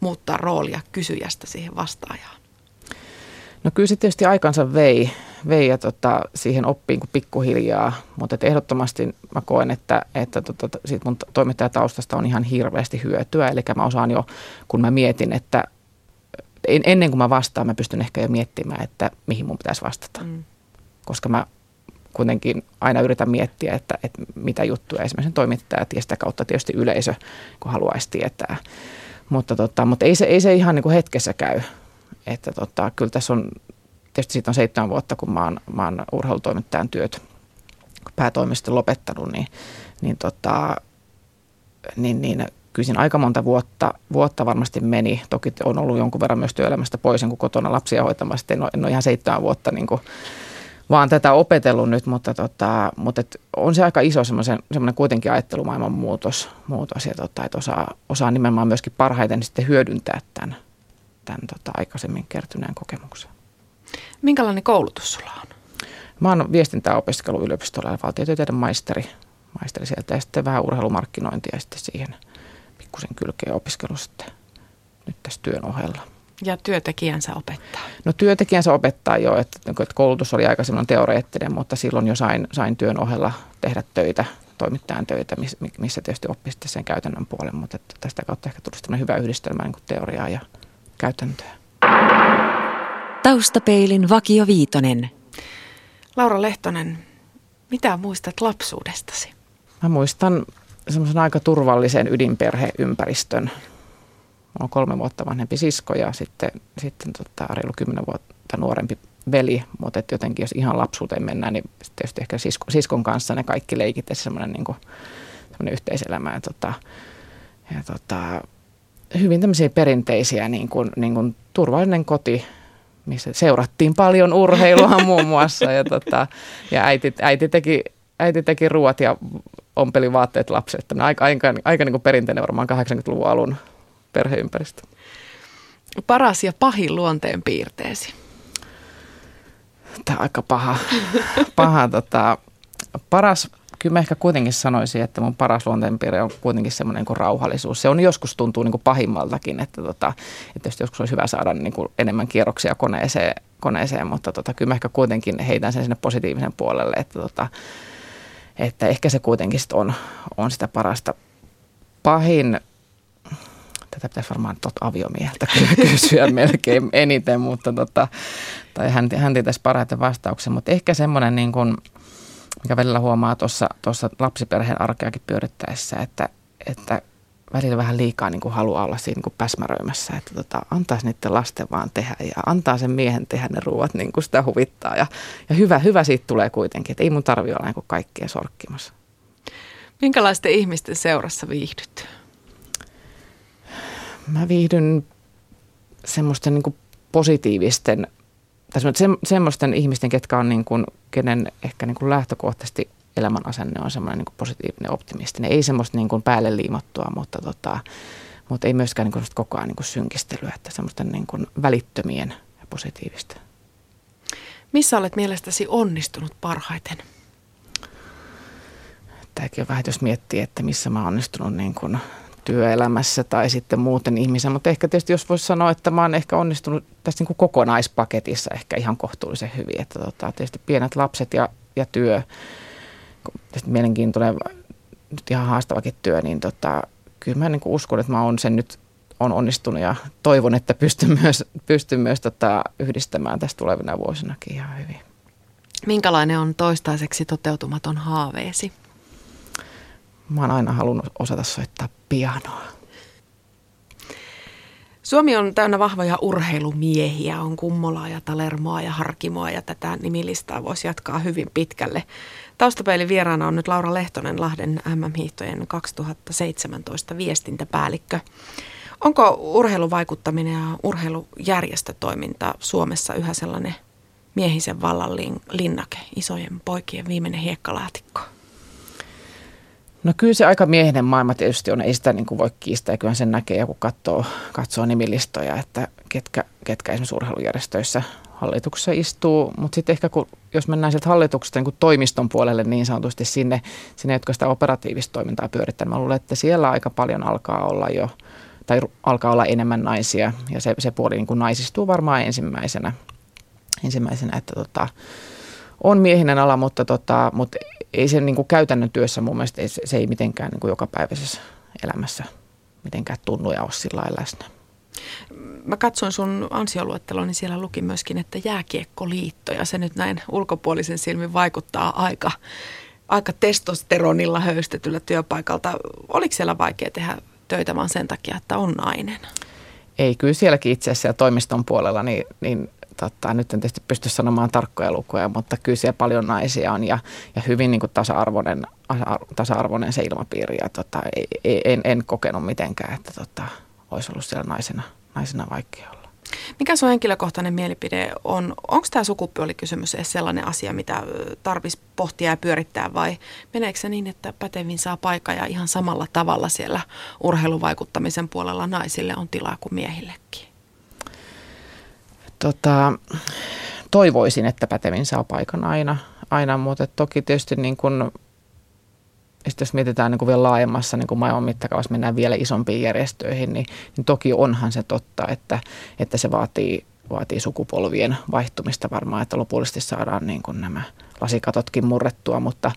muuttaa 0.00 0.36
roolia 0.36 0.80
kysyjästä 0.92 1.46
siihen 1.46 1.76
vastaajaan? 1.76 2.36
No 3.64 3.70
kyllä 3.74 3.86
se 3.86 3.96
tietysti 3.96 4.24
aikansa 4.24 4.72
vei, 4.72 5.12
vei 5.48 5.68
ja 5.68 5.78
tota, 5.78 6.20
siihen 6.34 6.66
oppiin 6.66 7.00
kuin 7.00 7.10
pikkuhiljaa, 7.12 7.92
mutta 8.20 8.36
ehdottomasti 8.42 9.14
mä 9.34 9.40
koen, 9.44 9.70
että, 9.70 10.02
että 10.14 10.42
tota, 10.42 10.78
siitä 10.84 11.04
mun 11.04 11.16
toimittajataustasta 11.32 12.16
on 12.16 12.26
ihan 12.26 12.42
hirveästi 12.42 13.02
hyötyä. 13.02 13.48
Eli 13.48 13.60
mä 13.76 13.86
osaan 13.86 14.10
jo, 14.10 14.26
kun 14.68 14.80
mä 14.80 14.90
mietin, 14.90 15.32
että 15.32 15.64
ennen 16.68 17.10
kuin 17.10 17.18
mä 17.18 17.30
vastaan, 17.30 17.66
mä 17.66 17.74
pystyn 17.74 18.00
ehkä 18.00 18.20
jo 18.20 18.28
miettimään, 18.28 18.84
että 18.84 19.10
mihin 19.26 19.46
mun 19.46 19.58
pitäisi 19.58 19.82
vastata. 19.82 20.24
Mm. 20.24 20.44
Koska 21.04 21.28
mä 21.28 21.46
kuitenkin 22.12 22.64
aina 22.80 23.00
yritän 23.00 23.30
miettiä, 23.30 23.74
että, 23.74 23.98
että 24.02 24.22
mitä 24.34 24.64
juttuja 24.64 25.02
esimerkiksi 25.02 25.32
toimittajat 25.32 25.92
ja 25.92 26.02
sitä 26.02 26.16
kautta 26.16 26.44
tietysti 26.44 26.72
yleisö, 26.76 27.14
kun 27.60 27.72
haluaisi 27.72 28.10
tietää. 28.10 28.56
Mutta, 29.28 29.56
tota, 29.56 29.84
mutta 29.84 30.06
ei, 30.06 30.14
se, 30.14 30.24
ei 30.24 30.40
se 30.40 30.54
ihan 30.54 30.74
niin 30.74 30.82
kuin 30.82 30.94
hetkessä 30.94 31.32
käy. 31.32 31.60
Että 32.26 32.52
tota, 32.52 32.90
kyllä 32.96 33.10
tässä 33.10 33.32
on, 33.32 33.50
tietysti 34.16 34.32
siitä 34.32 34.50
on 34.50 34.54
seitsemän 34.54 34.90
vuotta, 34.90 35.16
kun 35.16 35.30
mä 35.30 35.44
oon, 35.44 35.60
mä 35.72 35.84
oon 35.84 36.04
urheilutoimittajan 36.12 36.88
työt 36.88 37.22
päätoimisesti 38.16 38.70
lopettanut, 38.70 39.32
niin, 39.32 39.46
niin, 40.00 40.16
tota, 40.16 40.76
niin, 41.96 42.22
niin 42.22 42.46
kyllä 42.72 42.86
siinä 42.86 43.00
aika 43.00 43.18
monta 43.18 43.44
vuotta, 43.44 43.94
vuotta 44.12 44.46
varmasti 44.46 44.80
meni. 44.80 45.22
Toki 45.30 45.52
on 45.64 45.78
ollut 45.78 45.98
jonkun 45.98 46.20
verran 46.20 46.38
myös 46.38 46.54
työelämästä 46.54 46.98
pois, 46.98 47.24
kun 47.28 47.38
kotona 47.38 47.72
lapsia 47.72 48.02
hoitamassa. 48.02 48.46
En 48.50 48.62
ole, 48.62 48.70
en 48.74 48.84
ole 48.84 48.90
ihan 48.90 49.02
seitsemän 49.02 49.42
vuotta 49.42 49.72
niin 49.72 49.86
kuin 49.86 50.00
vaan 50.90 51.08
tätä 51.08 51.32
opetellut 51.32 51.90
nyt, 51.90 52.06
mutta, 52.06 52.34
tota, 52.34 52.92
mutta 52.96 53.20
et 53.20 53.40
on 53.56 53.74
se 53.74 53.84
aika 53.84 54.00
iso 54.00 54.24
semmoinen 54.24 54.94
kuitenkin 54.94 55.32
ajattelumaailman 55.32 55.92
muutos, 55.92 56.48
muutos 56.66 57.06
ja 57.06 57.14
tota, 57.14 57.44
että 57.44 57.58
osaa, 57.58 57.94
osaa 58.08 58.30
nimenomaan 58.30 58.68
myöskin 58.68 58.92
parhaiten 58.96 59.42
sitten 59.42 59.68
hyödyntää 59.68 60.20
tämän, 60.34 60.56
tämän 61.24 61.40
tota, 61.46 61.72
aikaisemmin 61.76 62.26
kertyneen 62.28 62.74
kokemuksen. 62.74 63.35
Minkälainen 64.22 64.62
koulutus 64.62 65.12
sulla 65.12 65.32
on? 65.40 65.56
Mä 66.20 66.28
oon 66.28 66.52
viestintäopiskelu 66.52 67.44
yliopistolla 67.44 67.90
ja 67.90 67.98
valtiotieteiden 68.02 68.54
maisteri, 68.54 69.10
maisteri 69.60 69.86
sieltä 69.86 70.14
ja 70.14 70.20
sitten 70.20 70.44
vähän 70.44 70.62
urheilumarkkinointia 70.62 71.56
ja 71.56 71.60
sitten 71.60 71.78
siihen 71.80 72.14
pikkusen 72.78 73.14
kylkeen 73.16 73.54
opiskelu 73.56 73.96
sitten 73.96 74.30
nyt 75.06 75.16
tässä 75.22 75.40
työn 75.42 75.64
ohella. 75.64 76.00
Ja 76.44 76.56
työntekijänsä 76.56 77.34
opettaa? 77.34 77.80
No 78.04 78.12
työntekijänsä 78.12 78.72
opettaa 78.72 79.18
jo, 79.18 79.36
että, 79.36 79.58
että 79.70 79.94
koulutus 79.94 80.34
oli 80.34 80.46
aika 80.46 80.64
semmoinen 80.64 80.86
teoreettinen, 80.86 81.54
mutta 81.54 81.76
silloin 81.76 82.06
jo 82.06 82.14
sain, 82.14 82.46
sain 82.52 82.76
työn 82.76 83.00
ohella 83.00 83.32
tehdä 83.60 83.82
töitä, 83.94 84.24
toimittajan 84.58 85.06
töitä, 85.06 85.36
missä 85.78 86.00
tietysti 86.00 86.28
oppi 86.30 86.50
sitten 86.50 86.68
sen 86.68 86.84
käytännön 86.84 87.26
puolen, 87.26 87.56
mutta 87.56 87.76
että 87.76 87.94
tästä 88.00 88.22
kautta 88.26 88.48
ehkä 88.48 88.60
tuli 88.60 88.98
hyvä 88.98 89.16
yhdistelmä 89.16 89.62
niin 89.62 89.74
teoriaa 89.86 90.28
ja 90.28 90.40
käytäntöä. 90.98 91.50
Taustapeilin 93.26 94.08
Vakio 94.08 94.46
Viitonen. 94.46 95.10
Laura 96.16 96.42
Lehtonen, 96.42 96.98
mitä 97.70 97.96
muistat 97.96 98.40
lapsuudestasi? 98.40 99.30
Mä 99.82 99.88
muistan 99.88 100.46
semmoisen 100.88 101.18
aika 101.18 101.40
turvallisen 101.40 102.08
ydinperheympäristön 102.08 103.50
on 104.60 104.68
kolme 104.68 104.98
vuotta 104.98 105.26
vanhempi 105.26 105.56
sisko 105.56 105.94
ja 105.94 106.12
sitten, 106.12 106.50
sitten 106.78 107.12
tota, 107.12 107.54
reilu 107.54 107.72
kymmenen 107.76 108.06
vuotta 108.06 108.56
nuorempi 108.56 108.98
veli, 109.32 109.62
mutta 109.78 109.98
että 109.98 110.14
jotenkin 110.14 110.42
jos 110.42 110.52
ihan 110.52 110.78
lapsuuteen 110.78 111.22
mennään, 111.22 111.52
niin 111.52 111.70
tietysti 111.96 112.20
ehkä 112.20 112.38
sisko, 112.38 112.70
siskon 112.70 113.02
kanssa 113.02 113.34
ne 113.34 113.42
kaikki 113.42 113.78
leikit 113.78 114.08
ja 114.08 114.14
semmoinen, 114.14 114.52
niin 114.52 114.64
kuin, 114.64 114.76
yhteiselämä 115.70 116.34
ja, 116.34 116.40
tota, 116.40 116.72
ja 117.74 117.82
tota, 117.86 118.42
hyvin 119.18 119.40
tämmöisiä 119.40 119.70
perinteisiä 119.70 120.48
niin 120.48 120.68
kuin, 120.68 120.90
niin 120.96 121.14
kuin 121.14 121.36
turvallinen 121.52 122.04
koti, 122.04 122.44
missä 123.06 123.32
seurattiin 123.32 123.94
paljon 123.94 124.32
urheilua 124.32 124.98
muun 125.04 125.26
muassa 125.36 125.72
ja, 125.72 125.84
tota, 125.84 126.26
ja 126.70 126.84
äiti, 126.84 127.14
äiti, 127.22 127.48
teki, 127.48 127.84
äiti 128.18 128.42
teki 128.42 128.68
ruoat 128.68 129.00
ja 129.00 129.16
ompeli 129.76 130.12
vaatteet 130.12 130.50
lapset. 130.50 130.84
Aika, 130.98 131.24
aika, 131.24 131.54
aika 131.64 131.84
niin 131.84 131.92
kuin 131.92 132.02
perinteinen 132.02 132.42
varmaan 132.42 132.68
80-luvun 132.70 133.26
alun 133.26 133.56
perheympäristö. 134.12 134.82
Paras 136.06 136.44
ja 136.44 136.52
pahin 136.58 136.96
luonteen 136.96 137.42
piirteesi? 137.42 138.14
Tämä 140.04 140.16
on 140.16 140.22
aika 140.22 140.42
paha. 140.42 140.76
paha 141.56 141.88
tota, 141.88 142.38
paras, 143.10 143.50
kyllä 143.78 143.92
mä 143.92 143.98
ehkä 143.98 144.14
kuitenkin 144.14 144.52
sanoisin, 144.52 145.02
että 145.02 145.20
mun 145.20 145.34
paras 145.34 145.66
luonteenpiirre 145.66 146.22
on 146.22 146.30
kuitenkin 146.40 146.72
semmoinen 146.72 147.04
kuin 147.04 147.16
rauhallisuus. 147.16 147.82
Se 147.82 147.88
on 147.88 148.00
joskus 148.00 148.36
tuntuu 148.36 148.62
niin 148.62 148.72
kuin 148.72 148.82
pahimmaltakin, 148.84 149.60
että, 149.60 149.82
tota, 149.82 150.12
että 150.56 150.70
joskus 150.80 151.00
olisi 151.00 151.12
hyvä 151.12 151.26
saada 151.26 151.54
niin 151.54 151.72
kuin 151.72 151.88
enemmän 151.98 152.28
kierroksia 152.28 152.74
koneeseen, 152.74 153.34
koneeseen 153.60 154.06
mutta 154.06 154.32
tota, 154.32 154.54
kyllä 154.54 154.68
mä 154.68 154.74
ehkä 154.74 154.88
kuitenkin 154.88 155.38
heitän 155.38 155.72
sen 155.72 155.82
sinne 155.82 155.96
positiivisen 156.00 156.52
puolelle, 156.56 156.96
että, 156.96 157.20
tota, 157.20 157.48
että 158.58 158.88
ehkä 158.88 159.08
se 159.08 159.18
kuitenkin 159.18 159.60
on, 159.72 159.92
on 160.36 160.50
sitä 160.50 160.68
parasta. 160.68 161.14
Pahin 162.02 162.60
tätä 163.90 164.08
pitäisi 164.08 164.30
varmaan 164.30 164.56
tuota 164.60 164.86
aviomieheltä 164.86 165.46
kysyä 165.90 166.26
melkein 166.26 166.88
eniten, 166.92 167.40
mutta 167.40 167.72
tota, 167.72 168.08
tai 168.74 168.90
hän, 168.90 169.08
hän 169.16 169.34
tietäisi 169.34 169.60
parhaiten 169.62 170.00
vastauksen, 170.00 170.52
mutta 170.52 170.72
ehkä 170.72 170.94
semmoinen 170.94 171.36
niin 171.36 171.52
kuin, 171.52 171.76
mikä 172.62 172.76
välillä 172.76 173.00
huomaa 173.00 173.36
tuossa, 173.36 173.68
tuossa 173.82 174.10
lapsiperheen 174.18 174.80
arkeakin 174.80 175.22
pyörittäessä, 175.26 175.96
että, 175.96 176.28
että 176.66 177.02
välillä 177.52 177.76
vähän 177.76 177.96
liikaa 177.96 178.30
niin 178.30 178.40
kuin 178.40 178.54
haluaa 178.54 178.84
olla 178.84 178.96
siinä 178.96 179.16
niin 179.16 179.22
kuin 179.22 179.34
päsmäröimässä, 179.38 180.16
että 180.16 180.34
tota, 180.34 180.62
antaisi 180.70 181.06
niiden 181.06 181.34
lasten 181.34 181.66
vaan 181.70 181.90
tehdä 181.94 182.16
ja 182.20 182.42
antaa 182.46 182.78
sen 182.78 182.90
miehen 182.90 183.26
tehdä 183.26 183.48
ne 183.52 183.60
ruuat 183.64 183.94
niin 183.94 184.12
kuin 184.12 184.24
sitä 184.24 184.42
huvittaa. 184.42 184.96
Ja, 184.96 185.06
ja 185.48 185.54
hyvä, 185.54 185.78
hyvä 185.78 186.04
siitä 186.04 186.24
tulee 186.26 186.50
kuitenkin, 186.50 186.92
että 186.92 187.02
ei 187.02 187.10
mun 187.10 187.24
tarvi 187.24 187.50
olla 187.50 187.64
niin 187.64 187.74
kuin 187.74 187.84
kaikkea 187.86 188.28
sorkkimassa. 188.28 188.92
Minkälaisten 190.00 190.52
ihmisten 190.52 190.96
seurassa 190.96 191.48
viihdyt? 191.48 192.06
mä 194.26 194.48
viihdyn 194.48 195.06
semmoisten 196.04 196.54
niin 196.54 196.76
positiivisten, 197.12 198.06
tai 198.82 198.92
semmoisten 199.24 199.74
ihmisten, 199.74 200.10
ketkä 200.10 200.38
on 200.38 200.48
niin 200.48 200.64
kuin, 200.64 200.84
kenen 201.10 201.52
ehkä 201.62 201.86
niin 201.86 201.94
kuin 201.94 202.10
lähtökohtaisesti 202.10 202.88
elämän 203.16 203.46
asenne 203.46 203.80
on 203.84 203.90
semmoinen 203.90 204.18
niin 204.18 204.34
positiivinen, 204.36 204.92
optimistinen. 204.92 205.52
Ei 205.52 205.62
semmoista 205.62 205.98
niin 205.98 206.08
kuin 206.08 206.22
päälle 206.22 206.56
liimattua, 206.56 207.12
mutta, 207.16 207.38
tota, 207.44 207.80
mutta 208.48 208.66
ei 208.66 208.74
myöskään 208.74 209.06
niin 209.06 209.12
kuin 209.12 209.24
koko 209.34 209.58
ajan 209.58 209.68
niin 209.68 209.76
kuin 209.76 209.86
synkistelyä, 209.86 210.52
että 210.54 210.70
semmoista 210.70 211.04
niin 211.04 211.26
kuin 211.26 211.46
välittömien 211.62 212.28
ja 212.60 212.66
positiivista. 212.70 213.36
Missä 214.72 214.98
olet 214.98 215.16
mielestäsi 215.16 215.66
onnistunut 215.68 216.32
parhaiten? 216.40 216.96
Tämäkin 219.34 219.62
on 219.62 219.68
vähän, 219.68 219.84
jos 219.86 220.00
miettii, 220.00 220.40
että 220.40 220.62
missä 220.62 220.90
mä 220.90 220.98
oon 220.98 221.08
onnistunut 221.08 221.54
niin 221.54 221.74
kuin 221.74 221.98
työelämässä 222.46 223.24
tai 223.24 223.50
sitten 223.50 223.78
muuten 223.78 224.18
ihmisen, 224.18 224.52
mutta 224.52 224.70
ehkä 224.70 224.88
tietysti 224.88 225.12
jos 225.12 225.28
voisi 225.28 225.46
sanoa, 225.46 225.70
että 225.70 225.90
mä 225.90 226.02
oon 226.02 226.14
ehkä 226.14 226.36
onnistunut 226.36 226.84
tässä 227.04 227.22
niin 227.22 227.26
kuin 227.26 227.36
kokonaispaketissa 227.36 228.50
ehkä 228.54 228.76
ihan 228.76 228.96
kohtuullisen 228.96 229.50
hyvin, 229.56 229.80
että 229.80 229.98
tota, 229.98 230.32
tietysti 230.32 230.60
pienet 230.66 230.96
lapset 230.96 231.34
ja, 231.34 231.48
ja 231.76 231.86
työ, 231.86 232.22
tietysti 233.48 233.70
mielenkiintoinen, 233.70 234.34
nyt 235.10 235.30
ihan 235.30 235.46
haastavakin 235.46 235.94
työ, 236.02 236.20
niin 236.20 236.40
tota, 236.40 236.82
kyllä 237.20 237.38
mä 237.38 237.48
niin 237.48 237.60
kuin 237.60 237.72
uskon, 237.72 238.00
että 238.00 238.12
mä 238.12 238.22
oon 238.22 238.38
sen 238.38 238.56
nyt 238.56 238.78
on 239.20 239.32
onnistunut 239.32 239.80
ja 239.80 239.94
toivon, 240.22 240.54
että 240.54 240.74
pystyn 240.74 241.18
myös, 241.22 241.44
pystyn 241.66 242.00
myös 242.00 242.20
tota, 242.20 242.64
yhdistämään 242.78 243.38
tässä 243.38 243.56
tulevina 243.56 243.98
vuosinakin 243.98 244.54
ihan 244.54 244.78
hyvin. 244.78 244.96
Minkälainen 245.86 246.38
on 246.38 246.54
toistaiseksi 246.54 247.24
toteutumaton 247.24 247.96
haaveesi? 247.96 248.72
Mä 250.28 250.40
oon 250.40 250.50
aina 250.50 250.72
halunnut 250.72 251.12
osata 251.18 251.42
soittaa 251.42 251.88
pianoa. 252.08 252.62
Suomi 255.02 255.36
on 255.36 255.54
täynnä 255.54 255.78
vahvoja 255.78 256.18
urheilumiehiä, 256.22 257.40
on 257.40 257.56
Kummolaa 257.56 258.08
ja 258.08 258.20
Talermoa 258.20 258.82
ja 258.82 258.90
Harkimoa 258.90 259.50
ja 259.50 259.62
tätä 259.62 259.96
nimilistaa 259.96 260.64
voisi 260.64 260.86
jatkaa 260.86 261.18
hyvin 261.18 261.50
pitkälle. 261.54 262.04
Taustapeilin 262.58 263.08
vieraana 263.08 263.46
on 263.46 263.56
nyt 263.56 263.68
Laura 263.68 263.94
Lehtonen, 263.94 264.40
Lahden 264.40 264.80
MM-hiihtojen 264.94 265.66
2017 265.66 267.16
viestintäpäällikkö. 267.16 268.20
Onko 269.04 269.38
urheiluvaikuttaminen 269.40 270.52
ja 270.52 270.78
urheilujärjestötoiminta 270.82 272.54
Suomessa 272.58 273.14
yhä 273.14 273.34
sellainen 273.34 273.74
miehisen 274.34 274.80
vallan 274.80 275.16
linnake, 275.50 275.98
isojen 276.16 276.60
poikien 276.64 277.08
viimeinen 277.08 277.40
hiekkalaatikko? 277.40 278.20
No 280.06 280.12
kyllä 280.16 280.34
se 280.34 280.46
aika 280.46 280.66
miehinen 280.66 281.04
maailma 281.04 281.34
tietysti 281.34 281.70
on, 281.70 281.80
ei 281.80 281.94
sitä 281.94 282.12
niin 282.12 282.26
kuin 282.26 282.38
voi 282.38 282.50
kiistää. 282.60 282.92
Ja 282.92 282.96
kyllähän 282.96 283.16
sen 283.16 283.30
näkee, 283.30 283.66
kun 283.66 283.76
katsoo, 283.78 284.24
katsoo 284.52 284.86
nimilistoja, 284.86 285.56
että 285.56 285.88
ketkä, 286.08 286.44
ketkä 286.64 286.92
esimerkiksi 286.92 287.14
urheilujärjestöissä 287.14 288.02
hallituksessa 288.30 288.92
istuu. 288.92 289.52
Mutta 289.58 289.74
sitten 289.74 289.92
ehkä 289.92 290.08
kun, 290.08 290.26
jos 290.54 290.68
mennään 290.68 290.92
sieltä 290.92 291.08
hallituksesta 291.08 291.58
niin 291.58 291.64
kuin 291.64 291.76
toimiston 291.80 292.28
puolelle 292.28 292.64
niin 292.64 292.86
sanotusti 292.86 293.24
sinne, 293.24 293.62
sinne, 293.96 294.14
jotka 294.14 294.32
sitä 294.32 294.48
operatiivista 294.48 295.12
toimintaa 295.12 295.48
pyörittävät, 295.48 295.88
mä 295.88 295.98
luulen, 295.98 296.16
että 296.16 296.34
siellä 296.34 296.70
aika 296.70 296.90
paljon 296.90 297.26
alkaa 297.26 297.66
olla 297.66 297.88
jo, 297.88 298.10
tai 298.66 298.80
alkaa 299.02 299.32
olla 299.32 299.44
enemmän 299.44 299.82
naisia. 299.82 300.32
Ja 300.50 300.60
se, 300.60 300.74
se 300.78 300.90
puoli 300.90 301.16
niin 301.16 301.26
kuin 301.26 301.38
naisistuu 301.38 301.86
varmaan 301.86 302.22
ensimmäisenä, 302.22 302.92
ensimmäisenä 303.84 304.36
että 304.36 304.54
tota, 304.54 304.88
on 305.84 305.98
miehinen 305.98 306.38
ala, 306.38 306.56
mutta, 306.56 306.84
tota, 306.84 307.30
mutta 307.34 307.58
ei 307.92 308.08
se 308.08 308.20
niin 308.20 308.36
kuin 308.36 308.48
käytännön 308.48 308.90
työssä 308.90 309.20
mun 309.20 309.36
mielestä 309.36 309.62
ei, 309.62 309.68
se 309.68 309.96
ei 309.96 310.06
mitenkään 310.06 310.50
niin 310.50 310.60
kuin 310.60 310.68
jokapäiväisessä 310.68 311.40
elämässä 311.84 312.24
mitenkään 312.84 313.18
tunnu 313.24 313.52
ja 313.52 313.62
ole 313.62 313.72
sillä 313.72 314.00
lailla 314.00 314.20
läsnä. 314.20 314.44
Mä 315.64 315.76
katsoin 315.76 316.12
sun 316.12 316.46
ansioluettelon, 316.50 317.26
niin 317.26 317.34
siellä 317.34 317.60
luki 317.60 317.82
myöskin, 317.82 318.18
että 318.18 318.38
jääkiekkoliitto 318.44 319.52
ja 319.52 319.64
se 319.64 319.78
nyt 319.78 319.96
näin 319.96 320.22
ulkopuolisen 320.32 320.98
silmin 320.98 321.32
vaikuttaa 321.32 322.02
aika, 322.02 322.30
aika 323.08 323.32
testosteronilla 323.32 324.40
höystetyllä 324.40 325.00
työpaikalta. 325.00 325.72
Oliko 326.08 326.34
siellä 326.34 326.58
vaikea 326.58 326.90
tehdä 326.90 327.16
töitä 327.48 327.74
vaan 327.74 327.88
sen 327.88 328.08
takia, 328.08 328.36
että 328.36 328.58
on 328.58 328.72
nainen? 328.72 329.18
Ei, 329.98 330.14
kyllä 330.14 330.32
sielläkin 330.32 330.72
itse 330.72 330.90
asiassa 330.90 331.12
toimiston 331.12 331.64
puolella, 331.64 332.02
niin, 332.02 332.24
niin 332.40 332.70
tota, 332.96 333.34
nyt 333.34 333.52
en 333.52 333.60
tietysti 333.60 333.82
pysty 333.88 334.08
sanomaan 334.08 334.50
tarkkoja 334.50 334.92
lukuja, 334.92 335.28
mutta 335.28 335.56
kyllä 335.62 335.76
siellä 335.76 335.96
paljon 335.96 336.26
naisia 336.26 336.72
on 336.72 336.84
ja, 336.84 336.98
ja 337.36 337.42
hyvin 337.48 337.70
niin 337.70 337.80
kuin 337.80 337.90
tasa-arvoinen, 337.94 338.66
tasa-arvoinen 339.36 339.92
se 339.92 340.02
ilmapiiri. 340.02 340.56
Ja 340.62 340.68
tota, 340.68 341.02
en, 341.44 341.80
en 341.84 342.02
kokenut 342.06 342.46
mitenkään, 342.46 342.94
että 342.94 343.12
tota, 343.12 343.42
olisi 343.90 344.12
ollut 344.12 344.24
siellä 344.24 344.48
naisena, 344.48 344.82
naisena 345.14 345.46
vaikea 345.50 345.90
olla. 345.90 346.06
Mikä 346.58 346.76
sun 346.76 346.88
henkilökohtainen 346.88 347.54
mielipide 347.54 348.12
on? 348.24 348.54
Onko 348.68 348.86
tämä 348.90 349.04
sukupuolikysymys 349.04 349.94
edes 349.94 350.12
sellainen 350.12 350.48
asia, 350.48 350.72
mitä 350.72 351.02
tarvitsisi 351.42 351.84
pohtia 351.96 352.30
ja 352.30 352.36
pyörittää 352.36 352.94
vai 352.94 353.18
meneekö 353.54 353.78
se 353.78 353.88
niin, 353.88 354.06
että 354.06 354.32
pätevin 354.38 354.78
saa 354.78 354.96
paikka 354.96 355.32
ja 355.32 355.46
ihan 355.46 355.68
samalla 355.68 356.06
tavalla 356.12 356.48
siellä 356.48 356.80
urheiluvaikuttamisen 357.22 358.28
puolella 358.28 358.66
naisille 358.66 359.14
on 359.16 359.28
tilaa 359.28 359.56
kuin 359.60 359.74
miehillekin? 359.74 360.55
Tota, 362.38 362.92
toivoisin, 363.90 364.46
että 364.46 364.66
pätevin 364.66 365.06
saa 365.06 365.24
paikan 365.24 365.64
aina, 365.64 365.96
aina 366.30 366.58
mutta 366.58 366.86
toki 366.86 367.22
tietysti 367.22 367.56
niin 367.56 367.76
kun, 367.76 368.12
jos 369.60 369.74
mietitään 369.74 370.10
niin 370.10 370.18
kuin 370.18 370.26
vielä 370.26 370.42
laajemmassa 370.42 370.96
niin 370.96 371.06
kuin 371.06 371.18
maailman 371.18 371.44
mittakaavassa, 371.44 371.90
mennään 371.90 372.16
vielä 372.16 372.36
isompiin 372.38 372.82
järjestöihin, 372.82 373.52
niin, 373.52 373.66
niin 373.96 374.04
toki 374.04 374.32
onhan 374.32 374.72
se 374.72 374.82
totta, 374.82 375.24
että, 375.28 375.58
että 375.98 376.16
se 376.16 376.30
vaatii, 376.30 376.84
vaatii 377.10 377.40
sukupolvien 377.40 378.16
vaihtumista 378.30 378.88
varmaan, 378.90 379.22
että 379.22 379.38
lopullisesti 379.38 379.80
saadaan 379.80 380.26
niin 380.26 380.42
kuin 380.42 380.60
nämä 380.60 380.82
lasikatotkin 381.20 381.86
murrettua, 381.86 382.40
mutta, 382.40 382.70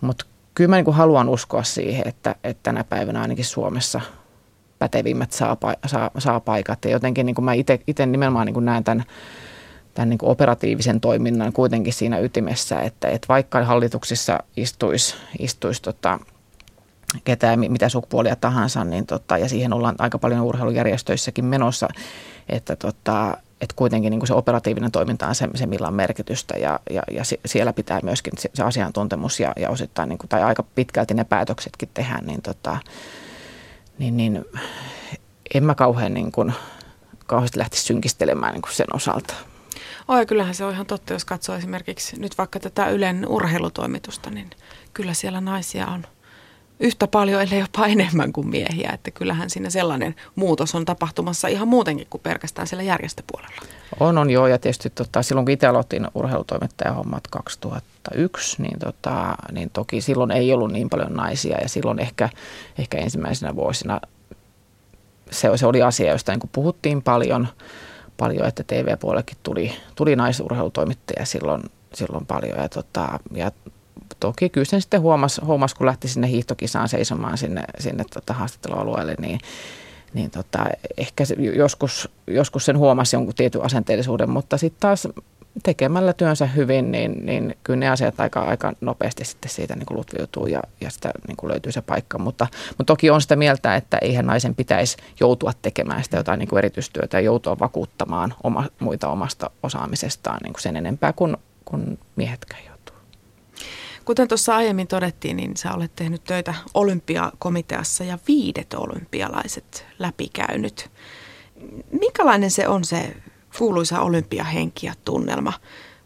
mutta 0.00 0.26
kyllä 0.54 0.68
mä 0.68 0.76
niin 0.76 0.84
kuin 0.84 0.96
haluan 0.96 1.28
uskoa 1.28 1.62
siihen, 1.62 2.08
että, 2.08 2.34
että 2.44 2.62
tänä 2.62 2.84
päivänä 2.84 3.20
ainakin 3.20 3.44
Suomessa– 3.44 4.00
pätevimmät 4.78 5.32
saa, 5.32 5.56
saa, 5.86 6.10
saa 6.18 6.40
paikat. 6.40 6.84
Ja 6.84 6.90
jotenkin 6.90 7.26
niin 7.26 7.34
kuin 7.34 7.44
mä 7.44 7.52
itse 7.86 8.06
nimenomaan 8.06 8.46
niin 8.46 8.54
kuin 8.54 8.64
näen 8.64 8.84
tämän, 8.84 9.04
tämän 9.94 10.08
niin 10.08 10.18
kuin 10.18 10.30
operatiivisen 10.30 11.00
toiminnan 11.00 11.52
kuitenkin 11.52 11.92
siinä 11.92 12.18
ytimessä, 12.18 12.80
että, 12.80 13.08
että 13.08 13.28
vaikka 13.28 13.64
hallituksissa 13.64 14.38
istuisi, 14.56 15.14
istuisi 15.38 15.82
tota, 15.82 16.18
ketään, 17.24 17.60
mitä 17.60 17.88
sukupuolia 17.88 18.36
tahansa, 18.36 18.84
niin 18.84 19.06
tota, 19.06 19.38
ja 19.38 19.48
siihen 19.48 19.72
ollaan 19.72 19.94
aika 19.98 20.18
paljon 20.18 20.40
urheilujärjestöissäkin 20.40 21.44
menossa, 21.44 21.88
että 22.48 22.76
tota, 22.76 23.36
että 23.60 23.74
kuitenkin 23.76 24.10
niin 24.10 24.20
kuin 24.20 24.28
se 24.28 24.34
operatiivinen 24.34 24.92
toiminta 24.92 25.26
on 25.26 25.34
se, 25.34 25.48
se 25.54 25.66
millä 25.66 25.88
on 25.88 25.94
merkitystä 25.94 26.54
ja, 26.56 26.80
ja, 26.90 27.02
ja 27.10 27.22
siellä 27.46 27.72
pitää 27.72 28.00
myöskin 28.02 28.32
se, 28.38 28.50
se 28.54 28.62
asiantuntemus 28.62 29.40
ja, 29.40 29.52
ja 29.56 29.70
osittain, 29.70 30.08
niin 30.08 30.18
kuin, 30.18 30.28
tai 30.28 30.42
aika 30.42 30.62
pitkälti 30.62 31.14
ne 31.14 31.24
päätöksetkin 31.24 31.88
tehdä, 31.94 32.18
niin 32.26 32.42
tota, 32.42 32.76
niin, 33.98 34.16
niin 34.16 34.44
en 35.54 35.64
mä 35.64 35.74
kauhean 35.74 36.14
niin 36.14 36.32
kuin, 36.32 36.52
kauheasti 37.26 37.58
lähtisi 37.58 37.82
synkistelemään 37.82 38.52
niin 38.52 38.62
kuin 38.62 38.74
sen 38.74 38.86
osalta. 38.94 39.34
Oi, 40.08 40.26
kyllähän 40.26 40.54
se 40.54 40.64
on 40.64 40.72
ihan 40.72 40.86
totta, 40.86 41.12
jos 41.12 41.24
katsoo 41.24 41.56
esimerkiksi 41.56 42.20
nyt 42.20 42.38
vaikka 42.38 42.60
tätä 42.60 42.88
Ylen 42.88 43.28
urheilutoimitusta, 43.28 44.30
niin 44.30 44.50
kyllä 44.94 45.14
siellä 45.14 45.40
naisia 45.40 45.86
on 45.86 46.06
yhtä 46.80 47.06
paljon, 47.06 47.42
ellei 47.42 47.60
jopa 47.60 47.86
enemmän 47.86 48.32
kuin 48.32 48.48
miehiä. 48.48 48.90
Että 48.94 49.10
kyllähän 49.10 49.50
siinä 49.50 49.70
sellainen 49.70 50.14
muutos 50.34 50.74
on 50.74 50.84
tapahtumassa 50.84 51.48
ihan 51.48 51.68
muutenkin 51.68 52.06
kuin 52.10 52.20
pelkästään 52.20 52.66
siellä 52.66 52.82
järjestöpuolella. 52.82 53.62
On, 54.00 54.18
on 54.18 54.30
joo. 54.30 54.46
Ja 54.46 54.58
tietysti 54.58 54.90
tota, 54.90 55.22
silloin 55.22 55.44
kun 55.44 55.52
itse 55.52 55.66
aloitin 55.66 56.08
urheilutoimittajahommat 56.14 57.28
2001, 57.28 58.62
niin, 58.62 58.78
tota, 58.78 59.34
niin 59.52 59.70
toki 59.70 60.00
silloin 60.00 60.30
ei 60.30 60.52
ollut 60.52 60.72
niin 60.72 60.90
paljon 60.90 61.14
naisia. 61.14 61.58
Ja 61.62 61.68
silloin 61.68 61.98
ehkä, 61.98 62.28
ehkä 62.78 62.98
ensimmäisenä 62.98 63.56
vuosina 63.56 64.00
se, 65.30 65.56
se 65.56 65.66
oli 65.66 65.82
asia, 65.82 66.12
josta 66.12 66.32
niin 66.32 66.50
puhuttiin 66.52 67.02
paljon, 67.02 67.48
paljon, 68.16 68.46
että 68.46 68.64
TV-puolellekin 68.66 69.36
tuli, 69.42 69.72
tuli 69.94 70.16
naisurheilutoimittajia 70.16 71.24
silloin, 71.24 71.62
silloin 71.94 72.26
paljon. 72.26 72.58
Ja, 72.58 72.68
tota, 72.68 73.18
ja 73.34 73.50
toki 74.20 74.48
kyllä 74.48 74.64
sen 74.64 74.80
sitten 74.80 75.00
huomasi, 75.00 75.40
huomasi 75.44 75.76
kun 75.76 75.86
lähti 75.86 76.08
sinne 76.08 76.28
hiihtokisaan 76.28 76.88
seisomaan 76.88 77.38
sinne, 77.38 77.62
sinne 77.78 78.04
tota 78.14 78.32
haastattelualueelle, 78.32 79.14
niin, 79.18 79.40
niin 80.14 80.30
tota, 80.30 80.66
ehkä 80.96 81.24
joskus, 81.56 82.08
joskus 82.26 82.64
sen 82.64 82.78
huomasi 82.78 83.16
jonkun 83.16 83.34
tietyn 83.34 83.64
asenteellisuuden, 83.64 84.30
mutta 84.30 84.56
sitten 84.56 84.80
taas 84.80 85.08
tekemällä 85.62 86.12
työnsä 86.12 86.46
hyvin, 86.46 86.92
niin, 86.92 87.26
niin 87.26 87.56
kyllä 87.64 87.78
ne 87.78 87.88
asiat 87.88 88.20
aika, 88.20 88.40
aika 88.40 88.72
nopeasti 88.80 89.24
sitten 89.24 89.50
siitä 89.50 89.76
niin 89.76 89.86
lutviutuu 89.90 90.46
ja, 90.46 90.60
ja 90.80 90.90
sitä 90.90 91.10
niin 91.28 91.36
kuin 91.36 91.50
löytyy 91.50 91.72
se 91.72 91.82
paikka. 91.82 92.18
Mutta, 92.18 92.46
mutta 92.68 92.84
toki 92.84 93.10
on 93.10 93.22
sitä 93.22 93.36
mieltä, 93.36 93.76
että 93.76 93.98
eihän 94.02 94.26
naisen 94.26 94.54
pitäisi 94.54 94.96
joutua 95.20 95.52
tekemään 95.62 96.04
sitä 96.04 96.16
jotain 96.16 96.38
niin 96.38 96.48
kuin 96.48 96.58
erityistyötä 96.58 97.16
ja 97.16 97.20
joutua 97.20 97.58
vakuuttamaan 97.58 98.34
oma, 98.42 98.64
muita 98.80 99.08
omasta 99.08 99.50
osaamisestaan 99.62 100.38
niin 100.42 100.52
kuin 100.52 100.62
sen 100.62 100.76
enempää 100.76 101.12
kuin, 101.12 101.36
kuin 101.64 101.98
miehetkään 102.16 102.64
joutuu. 102.66 102.77
Kuten 104.08 104.28
tuossa 104.28 104.56
aiemmin 104.56 104.86
todettiin, 104.86 105.36
niin 105.36 105.56
sä 105.56 105.72
olet 105.72 105.92
tehnyt 105.96 106.24
töitä 106.24 106.54
olympiakomiteassa 106.74 108.04
ja 108.04 108.18
viidet 108.28 108.74
olympialaiset 108.74 109.86
läpikäynyt. 109.98 110.90
Minkälainen 112.00 112.50
se 112.50 112.68
on 112.68 112.84
se 112.84 113.16
kuuluisa 113.58 114.00
olympiahenki 114.00 114.86
ja 114.86 114.94
tunnelma. 115.04 115.52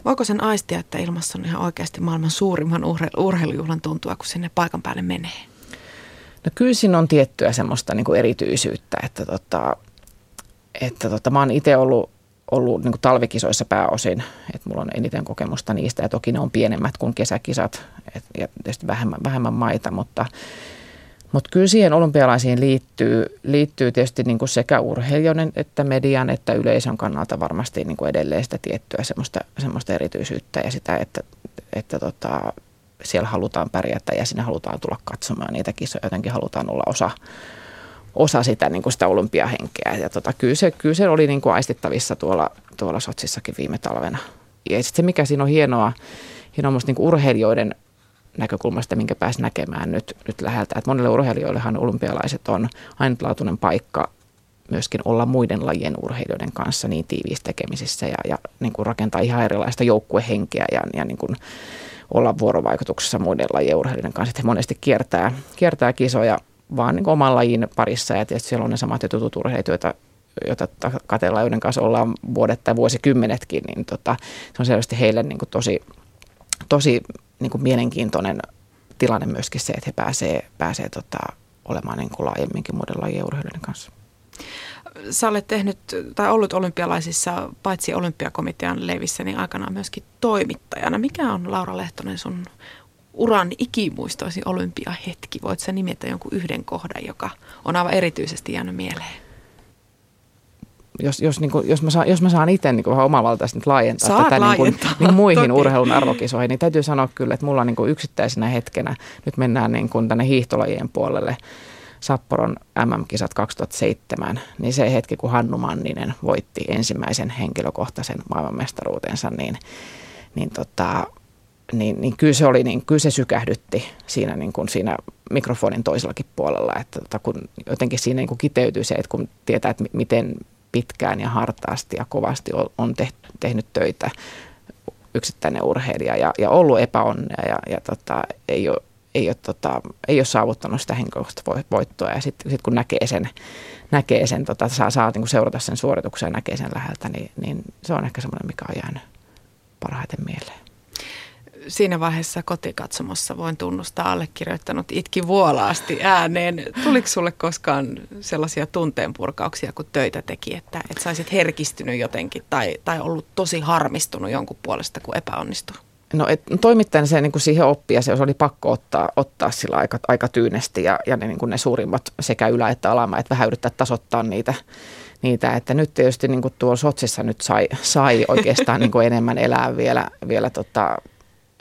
Voiko 0.04 0.24
sen 0.24 0.42
aistia, 0.42 0.78
että 0.78 0.98
ilmassa 0.98 1.38
on 1.38 1.44
ihan 1.44 1.62
oikeasti 1.62 2.00
maailman 2.00 2.30
suurimman 2.30 2.84
urheilujuhlan 3.16 3.80
tuntua, 3.80 4.16
kun 4.16 4.26
sinne 4.26 4.50
paikan 4.54 4.82
päälle 4.82 5.02
menee? 5.02 5.46
No 6.44 6.50
kyllä 6.54 6.74
siinä 6.74 6.98
on 6.98 7.08
tiettyä 7.08 7.52
semmoista 7.52 7.94
niin 7.94 8.04
kuin 8.04 8.18
erityisyyttä, 8.18 8.96
että, 9.02 9.26
tota, 9.26 9.76
että 10.80 11.10
tota, 11.10 11.30
mä 11.30 11.38
oon 11.38 11.50
itse 11.50 11.76
ollut, 11.76 12.10
ollut 12.52 12.84
niin 12.84 12.94
talvikisoissa 13.00 13.64
pääosin, 13.64 14.22
että 14.54 14.68
mulla 14.68 14.82
on 14.82 14.90
eniten 14.94 15.24
kokemusta 15.24 15.74
niistä. 15.74 16.02
Ja 16.02 16.08
toki 16.08 16.32
ne 16.32 16.40
on 16.40 16.50
pienemmät 16.50 16.96
kuin 16.98 17.14
kesäkisat 17.14 17.82
et, 18.14 18.24
ja 18.38 18.48
tietysti 18.64 18.86
vähemmän, 18.86 19.20
vähemmän 19.24 19.52
maita, 19.52 19.90
mutta 19.90 20.26
mutta 21.32 21.50
kyllä 21.52 21.66
siihen 21.66 21.92
olympialaisiin 21.92 22.60
liittyy, 22.60 23.38
liittyy 23.42 23.92
tietysti 23.92 24.22
niin 24.22 24.38
kuin 24.38 24.48
sekä 24.48 24.80
urheilijoiden 24.80 25.52
että 25.56 25.84
median 25.84 26.30
että 26.30 26.52
yleisön 26.52 26.96
kannalta 26.96 27.40
varmasti 27.40 27.84
niin 27.84 27.96
kuin 27.96 28.08
edelleen 28.08 28.44
sitä 28.44 28.58
tiettyä 28.62 29.04
semmoista, 29.04 29.40
semmoista 29.58 29.92
erityisyyttä 29.92 30.60
ja 30.60 30.70
sitä, 30.70 30.96
että, 30.96 31.20
että 31.72 31.98
tota, 31.98 32.52
siellä 33.04 33.28
halutaan 33.28 33.70
pärjätä 33.70 34.12
ja 34.14 34.24
sinne 34.24 34.42
halutaan 34.42 34.80
tulla 34.80 34.98
katsomaan 35.04 35.52
niitä 35.52 35.72
kisoja, 35.72 36.00
jotenkin 36.02 36.32
halutaan 36.32 36.70
olla 36.70 36.82
osa, 36.86 37.10
osa 38.14 38.42
sitä, 38.42 38.70
niin 38.70 38.82
kuin 38.82 38.92
sitä 38.92 39.08
olympiahenkeä. 39.08 39.96
Ja 40.00 40.10
tota, 40.10 40.32
kyllä, 40.32 40.54
se, 40.54 40.70
kyllä 40.70 40.94
se 40.94 41.08
oli 41.08 41.26
niin 41.26 41.40
kuin 41.40 41.54
aistittavissa 41.54 42.16
tuolla, 42.16 42.50
tuolla 42.76 43.00
Sotsissakin 43.00 43.54
viime 43.58 43.78
talvena. 43.78 44.18
Ja 44.70 44.82
sitten 44.82 44.96
se, 44.96 45.02
mikä 45.02 45.24
siinä 45.24 45.42
on 45.42 45.48
hienoa, 45.48 45.92
hienoa 46.56 46.78
niin 46.86 46.94
kuin 46.94 47.06
urheilijoiden 47.06 47.74
näkökulmasta, 48.38 48.96
minkä 48.96 49.14
pääsi 49.14 49.42
näkemään 49.42 49.92
nyt, 49.92 50.16
nyt 50.26 50.40
läheltä. 50.40 50.74
Että 50.78 50.90
monille 50.90 51.08
urheilijoillehan 51.08 51.78
olympialaiset 51.78 52.48
on 52.48 52.68
ainutlaatuinen 52.98 53.58
paikka 53.58 54.10
myöskin 54.70 55.00
olla 55.04 55.26
muiden 55.26 55.66
lajien 55.66 55.94
urheilijoiden 56.02 56.52
kanssa 56.52 56.88
niin 56.88 57.04
tiiviissä 57.08 57.44
tekemisissä 57.44 58.06
ja, 58.06 58.14
ja 58.28 58.38
niin 58.60 58.72
kuin 58.72 58.86
rakentaa 58.86 59.20
ihan 59.20 59.44
erilaista 59.44 59.84
joukkuehenkeä 59.84 60.64
ja, 60.72 60.80
ja 60.94 61.04
niin 61.04 61.18
kuin 61.18 61.36
olla 62.14 62.38
vuorovaikutuksessa 62.38 63.18
muiden 63.18 63.46
lajien 63.52 63.76
urheilijoiden 63.76 64.12
kanssa. 64.12 64.34
He 64.38 64.46
monesti 64.46 64.78
kiertää, 64.80 65.32
kiertää 65.56 65.92
kisoja 65.92 66.38
vaan 66.76 66.96
niin 66.96 67.08
oman 67.08 67.34
lajin 67.34 67.68
parissa 67.76 68.16
ja 68.16 68.26
tietysti 68.26 68.48
siellä 68.48 68.64
on 68.64 68.70
ne 68.70 68.76
samat 68.76 69.02
ja 69.02 69.08
tutut 69.08 69.36
urheilijat, 69.36 69.68
joita, 69.68 69.94
joita 70.46 70.68
katellaan, 71.06 71.44
joiden 71.44 71.60
kanssa 71.60 71.82
ollaan 71.82 72.14
vuodet 72.34 72.64
tai 72.64 72.76
vuosikymmenetkin, 72.76 73.62
niin 73.64 73.84
tota, 73.84 74.16
se 74.44 74.62
on 74.62 74.66
selvästi 74.66 75.00
heille 75.00 75.22
niin 75.22 75.38
kuin 75.38 75.48
tosi, 75.48 75.80
tosi 76.68 77.00
niin 77.40 77.50
kuin 77.50 77.62
mielenkiintoinen 77.62 78.38
tilanne 78.98 79.26
myöskin 79.26 79.60
se, 79.60 79.72
että 79.72 79.86
he 79.86 79.92
pääsee, 79.92 80.48
pääsee 80.58 80.88
tota, 80.88 81.18
olemaan 81.64 81.98
niin 81.98 82.10
kuin 82.10 82.26
laajemminkin 82.26 82.76
muiden 82.76 83.02
lajien 83.02 83.24
urheilijoiden 83.24 83.60
kanssa. 83.60 83.92
Sä 85.10 85.28
olet 85.28 85.46
tehnyt 85.46 85.78
tai 86.14 86.30
ollut 86.30 86.52
olympialaisissa 86.52 87.50
paitsi 87.62 87.94
olympiakomitean 87.94 88.86
leivissä, 88.86 89.24
niin 89.24 89.38
aikanaan 89.38 89.72
myöskin 89.72 90.02
toimittajana. 90.20 90.98
Mikä 90.98 91.32
on 91.32 91.50
Laura 91.50 91.76
Lehtonen 91.76 92.18
sun 92.18 92.44
uran 93.14 93.52
ikimuistoisi 93.58 94.42
olympiahetki? 94.44 95.38
Voit 95.42 95.60
sä 95.60 95.72
nimetä 95.72 96.06
jonkun 96.06 96.32
yhden 96.32 96.64
kohdan, 96.64 97.06
joka 97.06 97.30
on 97.64 97.76
aivan 97.76 97.94
erityisesti 97.94 98.52
jäänyt 98.52 98.76
mieleen? 98.76 99.22
jos, 100.98 101.20
jos, 101.20 101.40
niin 101.40 101.50
kuin, 101.50 101.68
jos, 101.68 101.82
mä 101.82 101.90
saan, 101.90 102.08
jos 102.08 102.22
mä 102.22 102.28
saan 102.28 102.48
itse 102.48 102.72
niin 102.72 102.84
vähän 102.86 103.04
omavaltaisesti 103.04 103.58
nyt 103.58 103.66
laajentaa 103.66 104.08
Saat 104.08 104.24
tätä 104.24 104.40
laajentaa, 104.40 104.90
niin 104.90 104.96
kuin, 104.98 105.06
niin 105.06 105.14
muihin 105.14 105.50
toki. 105.50 105.60
urheilun 105.60 105.92
arvokisoihin, 105.92 106.48
niin 106.48 106.58
täytyy 106.58 106.82
sanoa 106.82 107.08
kyllä, 107.14 107.34
että 107.34 107.46
mulla 107.46 107.60
on 107.60 107.66
niin 107.66 107.76
kuin 107.76 107.90
yksittäisenä 107.90 108.46
hetkenä, 108.46 108.96
nyt 109.26 109.36
mennään 109.36 109.72
niin 109.72 109.88
kuin 109.88 110.08
tänne 110.08 110.26
hiihtolajien 110.26 110.88
puolelle, 110.88 111.36
Sapporon 112.00 112.56
MM-kisat 112.84 113.34
2007, 113.34 114.40
niin 114.58 114.72
se 114.72 114.92
hetki, 114.92 115.16
kun 115.16 115.30
Hannu 115.30 115.58
Manninen 115.58 116.14
voitti 116.22 116.64
ensimmäisen 116.68 117.30
henkilökohtaisen 117.30 118.18
maailmanmestaruutensa, 118.34 119.30
niin, 119.30 119.58
niin, 120.34 120.50
tota, 120.50 121.06
niin, 121.72 122.00
niin 122.00 122.16
kyllä 122.16 122.32
se 122.32 122.46
oli, 122.46 122.64
niin 122.64 122.86
kyllä 122.86 122.98
se 122.98 123.10
sykähdytti 123.10 123.84
siinä, 124.06 124.36
niin 124.36 124.52
kuin 124.52 124.68
siinä 124.68 124.96
mikrofonin 125.30 125.84
toisellakin 125.84 126.26
puolella, 126.36 126.72
että 126.80 127.00
tota, 127.00 127.18
kun 127.18 127.48
jotenkin 127.66 127.98
siinä 127.98 128.16
niin 128.16 128.28
kuin 128.28 128.38
kiteytyy 128.38 128.84
se, 128.84 128.94
että 128.94 129.08
kun 129.08 129.28
tietää, 129.46 129.70
että 129.70 129.84
miten 129.92 130.34
pitkään 130.72 131.20
ja 131.20 131.28
hartaasti 131.28 131.96
ja 131.96 132.06
kovasti 132.08 132.50
on 132.78 132.94
tehnyt 133.40 133.66
töitä 133.72 134.10
yksittäinen 135.14 135.62
urheilija 135.62 136.16
ja, 136.16 136.32
ja 136.38 136.50
ollut 136.50 136.80
epäonnea 136.80 137.48
ja, 137.48 137.58
ja 137.70 137.80
tota, 137.80 138.22
ei, 138.48 138.68
ole, 138.68 138.78
ei, 139.14 139.28
ole, 139.28 139.36
tota, 139.42 139.80
ei 140.08 140.18
ole 140.18 140.24
saavuttanut 140.24 140.80
sitä 140.80 140.94
henkilökohtaista 140.94 141.64
voittoa. 141.70 142.10
Ja 142.10 142.20
sitten 142.20 142.50
sit 142.50 142.62
kun 142.62 142.74
näkee 142.74 143.06
sen, 143.06 143.28
näkee 143.90 144.26
sen 144.26 144.44
tota, 144.44 144.68
saa, 144.68 144.90
saa 144.90 145.12
niin 145.14 145.28
seurata 145.28 145.58
sen 145.58 145.76
suorituksen 145.76 146.26
ja 146.26 146.30
näkee 146.30 146.56
sen 146.56 146.70
läheltä, 146.74 147.08
niin, 147.08 147.30
niin 147.40 147.62
se 147.82 147.94
on 147.94 148.04
ehkä 148.04 148.20
semmoinen, 148.20 148.46
mikä 148.46 148.64
on 148.68 148.74
jäänyt 148.84 149.02
parhaiten 149.80 150.24
mieleen 150.26 150.61
siinä 151.68 152.00
vaiheessa 152.00 152.42
kotikatsomossa 152.42 153.36
voin 153.36 153.56
tunnustaa 153.56 154.12
allekirjoittanut 154.12 154.86
itki 154.92 155.26
vuolaasti 155.26 155.98
ääneen. 156.02 156.66
Tuliko 156.84 157.06
sulle 157.06 157.32
koskaan 157.32 158.00
sellaisia 158.20 158.66
tunteenpurkauksia, 158.66 159.72
kun 159.72 159.86
töitä 159.92 160.22
teki, 160.22 160.54
että, 160.56 160.80
että 160.90 161.02
saisit 161.02 161.32
herkistynyt 161.32 161.98
jotenkin 161.98 162.42
tai, 162.50 162.76
tai 162.84 163.00
ollut 163.00 163.26
tosi 163.34 163.60
harmistunut 163.60 164.30
jonkun 164.30 164.56
puolesta, 164.62 165.00
kun 165.00 165.16
epäonnistui? 165.16 165.76
No 166.12 166.26
et, 166.28 166.42
toimittajan 166.60 167.06
se 167.06 167.20
niin 167.20 167.32
kuin 167.32 167.42
siihen 167.42 167.66
oppia, 167.66 168.02
se 168.02 168.12
oli 168.12 168.34
pakko 168.34 168.72
ottaa, 168.72 169.08
ottaa 169.16 169.50
sillä 169.50 169.76
aika, 169.76 169.98
aika 170.08 170.28
tyynesti 170.28 170.82
ja, 170.82 170.98
ja 171.06 171.16
ne, 171.16 171.26
niin 171.26 171.38
kuin 171.38 171.50
ne 171.50 171.58
suurimmat 171.58 172.12
sekä 172.20 172.48
ylä- 172.48 172.70
että 172.70 172.90
alama, 172.90 173.18
että 173.18 173.30
vähän 173.30 173.46
yrittää 173.46 173.70
tasoittaa 173.76 174.22
niitä, 174.22 174.54
niitä, 175.22 175.52
että 175.52 175.74
nyt 175.74 175.94
tietysti 175.94 176.28
niin 176.28 176.42
kuin 176.42 176.54
tuolla 176.58 176.76
Sotsissa 176.76 177.22
nyt 177.22 177.40
sai, 177.40 177.68
sai 177.82 178.24
oikeastaan 178.28 178.80
niin 178.80 178.90
kuin 178.90 179.06
enemmän 179.06 179.38
elää 179.38 179.76
vielä, 179.76 180.08
vielä 180.28 180.50
tota, 180.50 180.96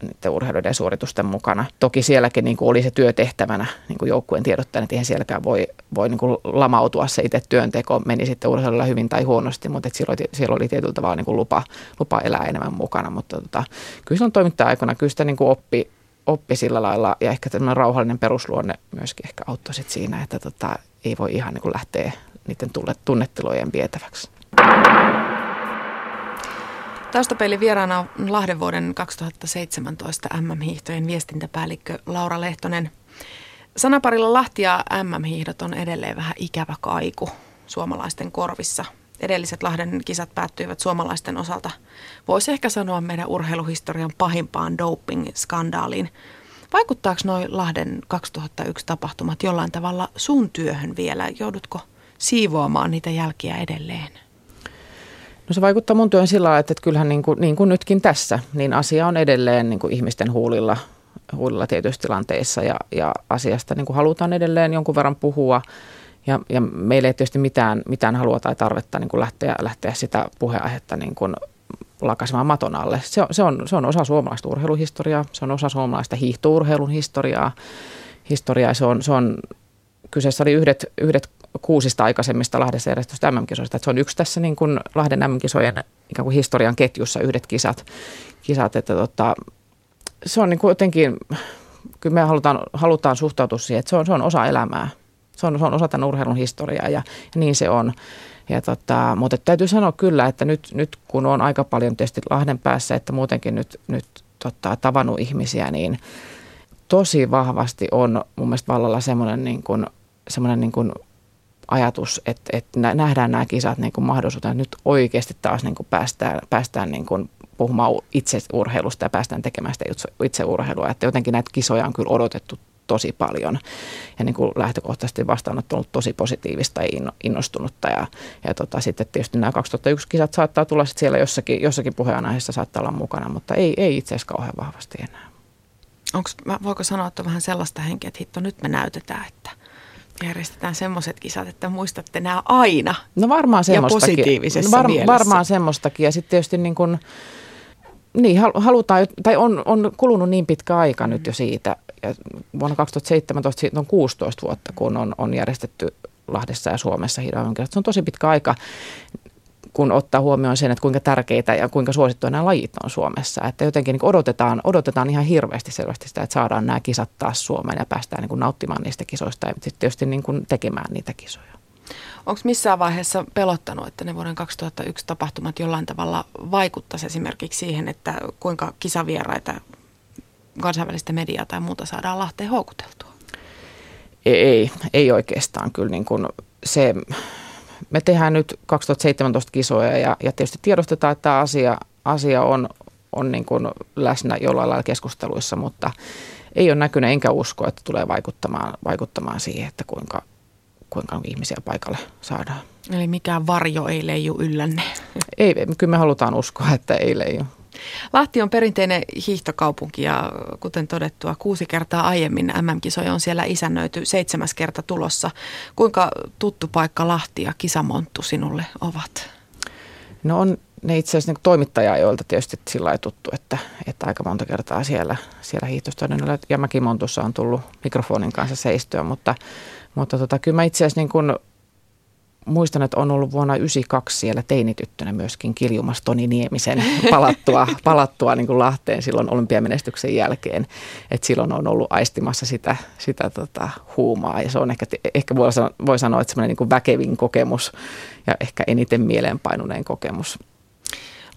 niiden 0.01 0.31
urheilijoiden 0.31 0.73
suoritusten 0.73 1.25
mukana. 1.25 1.65
Toki 1.79 2.01
sielläkin 2.01 2.45
niin 2.45 2.57
kuin 2.57 2.69
oli 2.69 2.83
se 2.83 2.91
työtehtävänä 2.91 3.65
niin 3.89 3.97
kuin 3.97 4.09
joukkueen 4.09 4.43
tiedottajana, 4.43 4.83
että 4.83 4.95
eihän 4.95 5.05
sielläkään 5.05 5.43
voi, 5.43 5.67
voi 5.95 6.09
niin 6.09 6.17
kuin 6.17 6.37
lamautua 6.43 7.07
se 7.07 7.21
itse 7.21 7.41
työnteko, 7.49 8.01
meni 8.05 8.25
sitten 8.25 8.49
urheilulla 8.49 8.85
hyvin 8.85 9.09
tai 9.09 9.23
huonosti, 9.23 9.69
mutta 9.69 9.87
että 9.87 9.97
siellä, 9.97 10.15
oli, 10.19 10.29
siellä 10.33 10.55
oli 10.55 10.67
tietyllä 10.67 10.93
tavalla 10.93 11.15
niin 11.15 11.25
kuin 11.25 11.37
lupa, 11.37 11.63
lupa 11.99 12.19
elää 12.19 12.45
enemmän 12.45 12.73
mukana. 12.73 13.09
Mutta 13.09 13.41
tota, 13.41 13.63
kyllä 14.05 14.17
silloin 14.17 14.31
toimittaja-aikana 14.31 14.95
kyllä 14.95 15.09
sitä 15.09 15.23
niin 15.23 15.37
kuin 15.37 15.49
oppi, 15.49 15.91
oppi 16.25 16.55
sillä 16.55 16.81
lailla 16.81 17.15
ja 17.21 17.31
ehkä 17.31 17.49
tämmöinen 17.49 17.77
rauhallinen 17.77 18.19
perusluonne 18.19 18.73
myöskin 18.91 19.25
ehkä 19.25 19.43
auttoi 19.47 19.73
sit 19.73 19.89
siinä, 19.89 20.23
että 20.23 20.39
tota, 20.39 20.75
ei 21.05 21.15
voi 21.19 21.33
ihan 21.33 21.53
niin 21.53 21.61
kuin 21.61 21.73
lähteä 21.73 22.11
niiden 22.47 22.69
tunnettelujen 23.05 23.73
vietäväksi. 23.73 24.29
Taustapeli 27.11 27.59
vieraana 27.59 27.99
on 27.99 28.31
Lahden 28.31 28.59
vuoden 28.59 28.93
2017 28.95 30.29
MM-hiihtojen 30.41 31.07
viestintäpäällikkö 31.07 31.99
Laura 32.05 32.41
Lehtonen. 32.41 32.91
Sanaparilla 33.77 34.33
Lahti 34.33 34.61
ja 34.61 34.83
MM-hiihdot 35.03 35.61
on 35.61 35.73
edelleen 35.73 36.15
vähän 36.15 36.33
ikävä 36.37 36.75
kaiku 36.81 37.29
suomalaisten 37.67 38.31
korvissa. 38.31 38.85
Edelliset 39.19 39.63
Lahden 39.63 40.01
kisat 40.05 40.35
päättyivät 40.35 40.79
suomalaisten 40.79 41.37
osalta, 41.37 41.71
voisi 42.27 42.51
ehkä 42.51 42.69
sanoa 42.69 43.01
meidän 43.01 43.27
urheiluhistorian 43.27 44.11
pahimpaan 44.17 44.77
doping-skandaaliin. 44.77 46.09
Vaikuttaako 46.73 47.21
noin 47.25 47.57
Lahden 47.57 48.01
2001 48.07 48.85
tapahtumat 48.85 49.43
jollain 49.43 49.71
tavalla 49.71 50.09
sun 50.15 50.49
työhön 50.49 50.95
vielä? 50.95 51.29
Joudutko 51.39 51.79
siivoamaan 52.17 52.91
niitä 52.91 53.09
jälkiä 53.09 53.57
edelleen? 53.57 54.30
No 55.49 55.53
se 55.53 55.61
vaikuttaa 55.61 55.95
mun 55.95 56.09
työn 56.09 56.27
sillä 56.27 56.45
lailla, 56.45 56.59
että, 56.59 56.73
että 56.73 56.83
kyllähän 56.83 57.09
niin 57.09 57.21
kuin, 57.21 57.41
niin 57.41 57.55
kuin 57.55 57.69
nytkin 57.69 58.01
tässä, 58.01 58.39
niin 58.53 58.73
asia 58.73 59.07
on 59.07 59.17
edelleen 59.17 59.69
niin 59.69 59.79
kuin 59.79 59.93
ihmisten 59.93 60.31
huulilla, 60.31 60.77
huulilla 61.35 61.67
tietyissä 61.67 62.01
tilanteissa 62.01 62.63
ja, 62.63 62.75
ja 62.91 63.13
asiasta 63.29 63.75
niin 63.75 63.85
kuin 63.85 63.95
halutaan 63.95 64.33
edelleen 64.33 64.73
jonkun 64.73 64.95
verran 64.95 65.15
puhua. 65.15 65.61
Ja, 66.27 66.39
ja 66.49 66.61
meillä 66.61 67.07
ei 67.07 67.13
tietysti 67.13 67.39
mitään, 67.39 67.81
mitään 67.89 68.15
halua 68.15 68.39
tai 68.39 68.55
tarvetta 68.55 68.99
niin 68.99 69.09
kuin 69.09 69.21
lähteä, 69.21 69.55
lähteä 69.61 69.93
sitä 69.93 70.25
puheaihetta 70.39 70.97
niin 70.97 71.15
kuin 71.15 71.33
lakasemaan 72.01 72.45
maton 72.45 72.75
alle. 72.75 73.01
Se 73.03 73.21
on, 73.21 73.27
se, 73.31 73.43
on, 73.43 73.61
se 73.65 73.75
on 73.75 73.85
osa 73.85 74.03
suomalaista 74.03 74.49
urheiluhistoriaa, 74.49 75.25
se 75.31 75.45
on 75.45 75.51
osa 75.51 75.69
suomalaista 75.69 76.15
hiihtourheilun 76.15 76.89
historiaa. 76.89 77.51
historiaa. 78.29 78.73
Se 78.73 78.85
on, 78.85 79.01
se 79.01 79.11
on, 79.11 79.37
kyseessä 80.11 80.43
oli 80.43 80.51
yhdet, 80.51 80.85
yhdet 81.01 81.29
kuusista 81.61 82.03
aikaisemmista 82.03 82.59
Lahdessa 82.59 82.89
järjestystä 82.89 83.31
MM-kisoista. 83.31 83.77
Että 83.77 83.83
se 83.83 83.89
on 83.89 83.97
yksi 83.97 84.17
tässä 84.17 84.39
niin 84.39 84.55
kuin 84.55 84.79
Lahden 84.95 85.19
MM-kisojen 85.19 85.83
ikään 86.09 86.23
kuin 86.23 86.33
historian 86.33 86.75
ketjussa 86.75 87.19
yhdet 87.19 87.47
kisat. 87.47 87.85
kisat 88.41 88.75
että 88.75 88.95
tota, 88.95 89.35
se 90.25 90.41
on 90.41 90.49
niin 90.49 90.59
kuin 90.59 90.71
jotenkin, 90.71 91.17
kyllä 91.99 92.13
me 92.13 92.21
halutaan, 92.21 92.59
halutaan 92.73 93.15
suhtautua 93.15 93.57
siihen, 93.57 93.79
että 93.79 93.89
se 93.89 93.95
on, 93.95 94.05
se 94.05 94.13
on 94.13 94.21
osa 94.21 94.45
elämää. 94.45 94.89
Se 95.35 95.47
on, 95.47 95.59
se 95.59 95.65
on 95.65 95.73
osa 95.73 95.87
tämän 95.87 96.07
urheilun 96.07 96.35
historiaa 96.35 96.87
ja, 96.87 97.03
ja 97.35 97.39
niin 97.39 97.55
se 97.55 97.69
on. 97.69 97.93
Ja 98.49 98.61
tota, 98.61 99.15
mutta 99.15 99.37
täytyy 99.37 99.67
sanoa 99.67 99.91
kyllä, 99.91 100.25
että 100.25 100.45
nyt, 100.45 100.69
nyt 100.73 100.97
kun 101.07 101.25
on 101.25 101.41
aika 101.41 101.63
paljon 101.63 101.97
tietysti 101.97 102.21
Lahden 102.29 102.59
päässä, 102.59 102.95
että 102.95 103.13
muutenkin 103.13 103.55
nyt, 103.55 103.79
nyt 103.87 104.05
tota, 104.39 104.75
tavannut 104.75 105.19
ihmisiä, 105.19 105.71
niin 105.71 105.99
tosi 106.87 107.31
vahvasti 107.31 107.87
on 107.91 108.25
mun 108.35 108.47
mielestä 108.47 108.73
vallalla 108.73 109.01
semmoinen 109.01 109.43
niin 109.43 109.63
kuin, 109.63 109.85
semmoinen 110.29 110.59
niin 110.59 110.71
kuin 110.71 110.91
ajatus, 111.71 112.21
että, 112.25 112.57
että 112.57 112.79
nähdään 112.79 113.31
nämä 113.31 113.45
kisat 113.45 113.77
niin 113.77 113.93
kuin 113.93 114.05
mahdollisuutena, 114.05 114.53
nyt 114.53 114.75
oikeasti 114.85 115.37
taas 115.41 115.63
niin 115.63 115.75
kuin 115.75 115.87
päästään, 115.89 116.39
päästään 116.49 116.91
niin 116.91 117.05
kuin 117.05 117.29
puhumaan 117.57 117.93
itse 118.13 118.39
urheilusta 118.53 119.05
ja 119.05 119.09
päästään 119.09 119.41
tekemään 119.41 119.73
sitä 119.73 119.85
itse 120.23 120.43
urheilua. 120.43 120.89
Että 120.89 121.05
jotenkin 121.05 121.31
näitä 121.31 121.49
kisoja 121.53 121.85
on 121.85 121.93
kyllä 121.93 122.09
odotettu 122.09 122.59
tosi 122.87 123.11
paljon 123.11 123.59
ja 124.19 124.25
niin 124.25 124.33
kuin 124.33 124.51
lähtökohtaisesti 124.55 125.27
vastaanotto 125.27 125.75
on 125.75 125.77
ollut 125.77 125.91
tosi 125.91 126.13
positiivista 126.13 126.83
ja 126.83 127.11
innostunutta. 127.23 127.87
Ja, 127.89 128.07
ja 128.47 128.53
tota, 128.53 128.81
sitten 128.81 129.07
tietysti 129.11 129.37
nämä 129.37 129.51
2001 129.51 130.07
kisat 130.07 130.33
saattaa 130.33 130.65
tulla 130.65 130.85
sitten 130.85 130.99
siellä 130.99 131.17
jossakin, 131.17 131.61
jossakin 131.61 131.95
puheenaiheessa 131.95 132.51
saattaa 132.51 132.81
olla 132.81 132.91
mukana, 132.91 133.29
mutta 133.29 133.55
ei, 133.55 133.73
ei 133.77 133.97
itse 133.97 134.15
asiassa 134.15 134.33
kauhean 134.33 134.53
vahvasti 134.57 134.97
enää. 135.09 135.31
Onks, 136.13 136.35
voiko 136.63 136.83
sanoa, 136.83 137.07
että 137.07 137.25
vähän 137.25 137.41
sellaista 137.41 137.81
henkeä, 137.81 138.07
että 138.07 138.19
hitto 138.19 138.39
nyt 138.39 138.61
me 138.61 138.69
näytetään, 138.69 139.25
että 139.27 139.60
järjestetään 140.23 140.75
semmoiset 140.75 141.19
kisat, 141.19 141.47
että 141.47 141.69
muistatte 141.69 142.19
nämä 142.19 142.41
aina. 142.45 142.95
No 143.15 143.29
varmaan 143.29 143.63
semmoistakin. 143.63 144.11
Ja 144.11 144.15
positiivisessa 144.15 144.77
Var, 144.77 144.87
mielessä. 144.87 145.13
Varmaan 145.13 145.45
semmoistakin. 145.45 146.03
Ja 146.03 146.11
sitten 146.11 146.29
tietysti 146.29 146.57
niin 146.57 146.75
kuin, 146.75 146.99
niin, 148.13 148.41
halutaan, 148.55 149.07
tai 149.23 149.35
on, 149.35 149.61
on 149.65 149.91
kulunut 149.97 150.29
niin 150.29 150.45
pitkä 150.45 150.77
aika 150.77 151.07
nyt 151.07 151.27
jo 151.27 151.33
siitä. 151.33 151.75
Ja 152.03 152.15
vuonna 152.59 152.75
2017, 152.75 153.59
siitä 153.59 153.79
on 153.79 153.85
16 153.85 154.41
vuotta, 154.47 154.73
kun 154.75 154.97
on, 154.97 155.15
on 155.17 155.33
järjestetty 155.33 155.87
Lahdessa 156.27 156.69
ja 156.69 156.77
Suomessa 156.77 157.21
hidon 157.21 157.53
Se 157.69 157.79
on 157.79 157.83
tosi 157.83 158.01
pitkä 158.01 158.29
aika 158.29 158.55
kun 159.73 159.91
ottaa 159.91 160.21
huomioon 160.21 160.57
sen, 160.57 160.71
että 160.71 160.81
kuinka 160.81 160.99
tärkeitä 160.99 161.55
ja 161.55 161.69
kuinka 161.69 161.93
suosittuja 161.93 162.31
nämä 162.31 162.45
lajit 162.45 162.71
on 162.83 162.89
Suomessa. 162.89 163.41
Että 163.47 163.65
jotenkin 163.65 163.93
niin 163.93 164.05
odotetaan, 164.05 164.61
odotetaan 164.63 165.09
ihan 165.09 165.23
hirveästi 165.23 165.71
selvästi 165.71 166.07
sitä, 166.07 166.23
että 166.23 166.33
saadaan 166.33 166.65
nämä 166.65 166.79
kisat 166.79 167.09
taas 167.19 167.45
Suomeen 167.45 167.79
ja 167.79 167.85
päästään 167.85 168.21
niin 168.21 168.29
kuin 168.29 168.39
nauttimaan 168.39 168.81
niistä 168.83 169.05
kisoista 169.05 169.47
ja 169.47 169.53
sitten 169.53 169.79
tietysti 169.79 170.05
niin 170.05 170.23
kuin 170.23 170.45
tekemään 170.47 170.93
niitä 170.93 171.13
kisoja. 171.13 171.51
Onko 172.25 172.41
missään 172.43 172.79
vaiheessa 172.79 173.25
pelottanut, 173.33 173.87
että 173.87 174.05
ne 174.05 174.15
vuoden 174.15 174.35
2001 174.35 175.07
tapahtumat 175.07 175.59
jollain 175.59 175.85
tavalla 175.85 176.25
vaikuttaisi 176.51 177.05
esimerkiksi 177.05 177.59
siihen, 177.59 177.87
että 177.87 178.15
kuinka 178.39 178.73
kisavieraita 178.79 179.53
kansainvälistä 180.61 181.13
mediaa 181.13 181.45
tai 181.45 181.59
muuta 181.59 181.85
saadaan 181.85 182.19
Lahteen 182.19 182.49
houkuteltua? 182.49 183.11
Ei, 184.25 184.71
ei 184.93 185.11
oikeastaan 185.11 185.71
kyllä 185.71 185.89
niin 185.89 186.05
kuin 186.05 186.27
se, 186.63 186.95
me 187.89 188.01
tehdään 188.01 188.33
nyt 188.33 188.59
2017 188.65 189.51
kisoja 189.51 189.97
ja, 189.97 190.17
ja 190.23 190.31
tietysti 190.31 190.59
tiedostetaan, 190.61 191.11
että 191.11 191.21
tämä 191.21 191.39
asia, 191.39 191.77
asia 192.05 192.43
on, 192.43 192.69
on 193.11 193.31
niin 193.31 193.45
kuin 193.45 193.67
läsnä 193.95 194.37
jollain 194.41 194.69
lailla 194.69 194.83
keskusteluissa, 194.83 195.55
mutta 195.55 195.91
ei 196.55 196.69
ole 196.69 196.75
näkynyt 196.75 197.09
enkä 197.09 197.31
usko, 197.31 197.67
että 197.67 197.81
tulee 197.85 198.07
vaikuttamaan, 198.07 198.73
vaikuttamaan 198.85 199.39
siihen, 199.39 199.67
että 199.67 199.83
kuinka, 199.87 200.21
kuinka 200.89 201.21
ihmisiä 201.23 201.57
paikalle 201.65 201.97
saadaan. 202.21 202.59
Eli 202.93 203.07
mikään 203.07 203.47
varjo 203.47 203.87
ei 203.87 204.07
leiju 204.07 204.35
yllänne. 204.39 204.81
Ei, 205.37 205.55
kyllä 205.77 205.91
me 205.91 205.97
halutaan 205.97 206.33
uskoa, 206.33 206.71
että 206.73 206.95
ei 206.95 207.17
leiju. 207.17 207.43
Lahti 208.13 208.41
on 208.41 208.49
perinteinen 208.49 209.03
hiihtokaupunki 209.27 210.01
ja 210.01 210.31
kuten 210.59 210.87
todettua, 210.87 211.35
kuusi 211.39 211.65
kertaa 211.65 212.07
aiemmin 212.07 212.53
MM-kisoja 212.61 213.13
on 213.13 213.19
siellä 213.19 213.43
isännöity, 213.43 214.05
seitsemäs 214.05 214.53
kerta 214.53 214.81
tulossa. 214.81 215.31
Kuinka 215.75 216.11
tuttu 216.39 216.67
paikka 216.67 217.07
Lahti 217.07 217.43
ja 217.43 217.53
kisamonttu 217.57 218.21
sinulle 218.21 218.65
ovat? 218.81 219.29
No 220.23 220.39
on 220.39 220.57
ne 220.81 220.97
itse 220.97 221.09
asiassa 221.09 221.31
niin 221.31 221.41
toimittajaa, 221.43 221.97
joilta 221.97 222.23
tietysti 222.27 222.59
sillä 222.69 222.97
tuttu, 222.97 223.29
että, 223.33 223.57
että 223.87 224.05
aika 224.07 224.23
monta 224.23 224.45
kertaa 224.45 224.83
siellä, 224.83 225.15
siellä 225.41 225.67
hiihtostadionilla 225.67 226.37
ja 226.49 226.57
mäkin 226.57 226.83
Montussa 226.83 227.21
on 227.21 227.33
tullut 227.33 227.61
mikrofonin 227.83 228.31
kanssa 228.31 228.55
seistyä, 228.55 229.03
mutta, 229.03 229.35
mutta 229.95 230.17
tota, 230.17 230.39
kyllä 230.39 230.55
mä 230.55 230.63
itse 230.63 230.85
asiassa 230.85 231.01
niin 231.01 231.09
kuin 231.09 231.33
muistan, 232.45 232.81
että 232.81 232.97
on 232.97 233.11
ollut 233.11 233.31
vuonna 233.31 233.53
1992 233.53 234.19
siellä 234.19 234.43
teinityttönä 234.47 235.13
myöskin 235.13 235.55
Kiljumas 235.55 236.01
Toni 236.01 236.27
Niemisen 236.27 236.83
palattua, 237.09 237.67
palattua 237.83 238.35
niin 238.35 238.47
kuin 238.47 238.59
Lahteen 238.59 239.01
silloin 239.01 239.33
olympiamenestyksen 239.33 240.15
jälkeen. 240.15 240.67
Että 241.11 241.27
silloin 241.27 241.53
on 241.53 241.67
ollut 241.67 241.87
aistimassa 241.89 242.45
sitä, 242.45 242.75
sitä 242.97 243.29
tota, 243.29 243.69
huumaa 243.97 244.41
ja 244.41 244.49
se 244.49 244.59
on 244.59 244.71
ehkä, 244.71 244.85
ehkä 245.15 245.35
voi, 245.35 245.53
sanoa, 245.53 245.71
voi 245.85 245.99
sanoa, 245.99 246.21
että 246.21 246.33
semmoinen 246.33 246.55
niin 246.59 246.69
väkevin 246.69 247.17
kokemus 247.17 247.71
ja 248.27 248.35
ehkä 248.39 248.63
eniten 248.67 249.01
mieleenpainuneen 249.01 249.83
kokemus. 249.83 250.39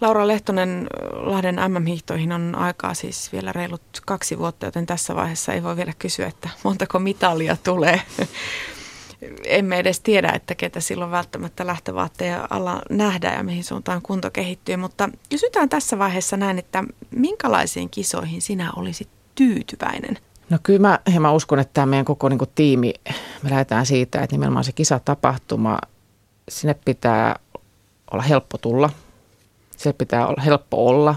Laura 0.01 0.27
Lehtonen, 0.27 0.87
Lahden 1.13 1.61
MM-hiihtoihin 1.69 2.33
on 2.33 2.55
aikaa 2.55 2.95
siis 2.95 3.33
vielä 3.33 3.53
reilut 3.53 3.83
kaksi 4.07 4.39
vuotta, 4.39 4.67
joten 4.67 4.87
tässä 4.87 5.15
vaiheessa 5.15 5.53
ei 5.53 5.63
voi 5.63 5.77
vielä 5.77 5.93
kysyä, 5.99 6.27
että 6.27 6.49
montako 6.63 6.99
mitalia 6.99 7.57
tulee 7.65 8.03
emme 9.45 9.79
edes 9.79 10.01
tiedä, 10.01 10.33
että 10.35 10.55
ketä 10.55 10.81
silloin 10.81 11.11
välttämättä 11.11 11.67
lähtövaatteja 11.67 12.47
alla 12.51 12.83
nähdään 12.91 13.37
ja 13.37 13.43
mihin 13.43 13.65
suuntaan 13.65 14.03
kunto 14.03 14.31
kehittyy. 14.31 14.77
Mutta 14.77 15.09
kysytään 15.31 15.69
tässä 15.69 15.99
vaiheessa 15.99 16.37
näin, 16.37 16.59
että 16.59 16.85
minkälaisiin 17.11 17.91
kisoihin 17.91 18.43
sinä 18.43 18.73
olisit 18.77 19.09
tyytyväinen? 19.35 20.19
No 20.51 20.59
kyllä 20.63 20.89
mä, 20.89 20.99
mä 21.21 21.33
uskon, 21.33 21.59
että 21.59 21.75
tämä 21.75 21.87
meidän 21.87 22.05
koko 22.05 22.29
niin 22.29 22.39
kuin, 22.39 22.51
tiimi, 22.55 22.95
me 23.43 23.51
lähdetään 23.51 23.87
siitä, 23.87 24.23
että 24.23 24.37
nimenomaan 24.37 24.65
se 24.65 24.73
kisatapahtuma, 24.73 25.79
sinne 26.49 26.75
pitää 26.85 27.37
olla 28.11 28.23
helppo 28.23 28.59
tulla, 28.59 28.91
se 29.77 29.93
pitää 29.93 30.27
olla 30.27 30.43
helppo 30.43 30.87
olla, 30.87 31.15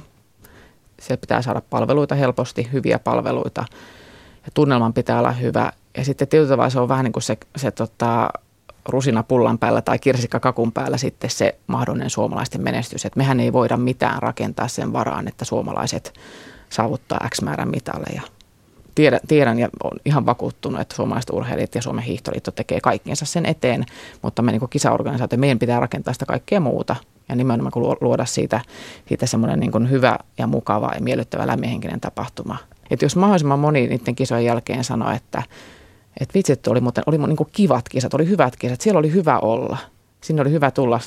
se 0.99 1.17
pitää 1.17 1.41
saada 1.41 1.61
palveluita 1.69 2.15
helposti, 2.15 2.69
hyviä 2.73 2.99
palveluita 2.99 3.65
ja 4.45 4.51
tunnelman 4.53 4.93
pitää 4.93 5.19
olla 5.19 5.31
hyvä 5.31 5.71
ja 5.97 6.05
sitten 6.05 6.27
tietyllä 6.27 6.49
tavalla 6.49 6.69
se 6.69 6.79
on 6.79 6.89
vähän 6.89 7.03
niin 7.03 7.13
kuin 7.13 7.23
se, 7.23 7.37
se 7.55 7.71
tota, 7.71 8.29
rusina 8.87 9.23
pullan 9.23 9.57
päällä 9.57 9.81
tai 9.81 9.99
kirsikka 9.99 10.39
kakun 10.39 10.71
päällä 10.71 10.97
sitten 10.97 11.29
se 11.29 11.55
mahdollinen 11.67 12.09
suomalaisten 12.09 12.63
menestys. 12.63 13.05
Että 13.05 13.17
mehän 13.17 13.39
ei 13.39 13.53
voida 13.53 13.77
mitään 13.77 14.21
rakentaa 14.21 14.67
sen 14.67 14.93
varaan, 14.93 15.27
että 15.27 15.45
suomalaiset 15.45 16.13
saavuttaa 16.69 17.27
X 17.29 17.41
määrän 17.41 17.69
mitaleja. 17.69 18.21
Tiedän, 18.95 19.19
tiedän 19.27 19.59
ja 19.59 19.69
olen 19.83 19.99
ihan 20.05 20.25
vakuuttunut, 20.25 20.81
että 20.81 20.95
suomalaiset 20.95 21.29
urheilijat 21.29 21.75
ja 21.75 21.81
Suomen 21.81 22.03
hiihtoliitto 22.03 22.51
tekee 22.51 22.79
kaikkiensa 22.81 23.25
sen 23.25 23.45
eteen, 23.45 23.85
mutta 24.21 24.41
me 24.41 24.51
niin 24.51 24.69
kisaorganisaatio, 24.69 25.37
meidän 25.37 25.59
pitää 25.59 25.79
rakentaa 25.79 26.13
sitä 26.13 26.25
kaikkea 26.25 26.59
muuta. 26.59 26.95
Ja 27.29 27.35
nimenomaan 27.35 27.71
kun 27.71 27.97
luoda 28.01 28.25
siitä, 28.25 28.61
siitä 29.07 29.25
semmoinen 29.25 29.59
niin 29.59 29.89
hyvä 29.89 30.17
ja 30.37 30.47
mukava 30.47 30.91
ja 30.95 31.01
miellyttävä 31.01 31.47
lämminhenkinen 31.47 32.01
tapahtuma. 32.01 32.57
Että 32.89 33.05
jos 33.05 33.15
mahdollisimman 33.15 33.59
moni 33.59 33.87
niiden 33.87 34.15
kisojen 34.15 34.45
jälkeen 34.45 34.83
sanoo, 34.83 35.11
että 35.11 35.43
että 36.19 36.33
vitsit 36.33 36.67
oli 36.67 36.81
muuten, 36.81 37.03
oli 37.05 37.17
niin 37.17 37.35
kuin 37.35 37.49
kivat 37.51 37.89
kisat, 37.89 38.13
oli 38.13 38.27
hyvät 38.27 38.55
kisat, 38.55 38.81
siellä 38.81 38.99
oli 38.99 39.13
hyvä 39.13 39.39
olla. 39.39 39.77
Sinne 40.21 40.41
oli 40.41 40.51
hyvä 40.51 40.71
tulla 40.71 40.99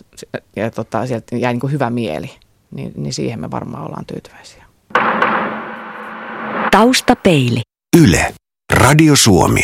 ja 0.56 0.70
tota, 0.70 1.06
sieltä 1.06 1.36
jäi 1.36 1.52
niin 1.52 1.60
kuin 1.60 1.72
hyvä 1.72 1.90
mieli. 1.90 2.30
Niin, 2.70 2.92
niin 2.96 3.12
siihen 3.12 3.40
me 3.40 3.50
varmaan 3.50 3.84
ollaan 3.86 4.06
tyytyväisiä. 4.06 4.64
Taustapeili. 6.70 7.60
Yle. 8.02 8.34
Radio 8.72 9.16
Suomi. 9.16 9.60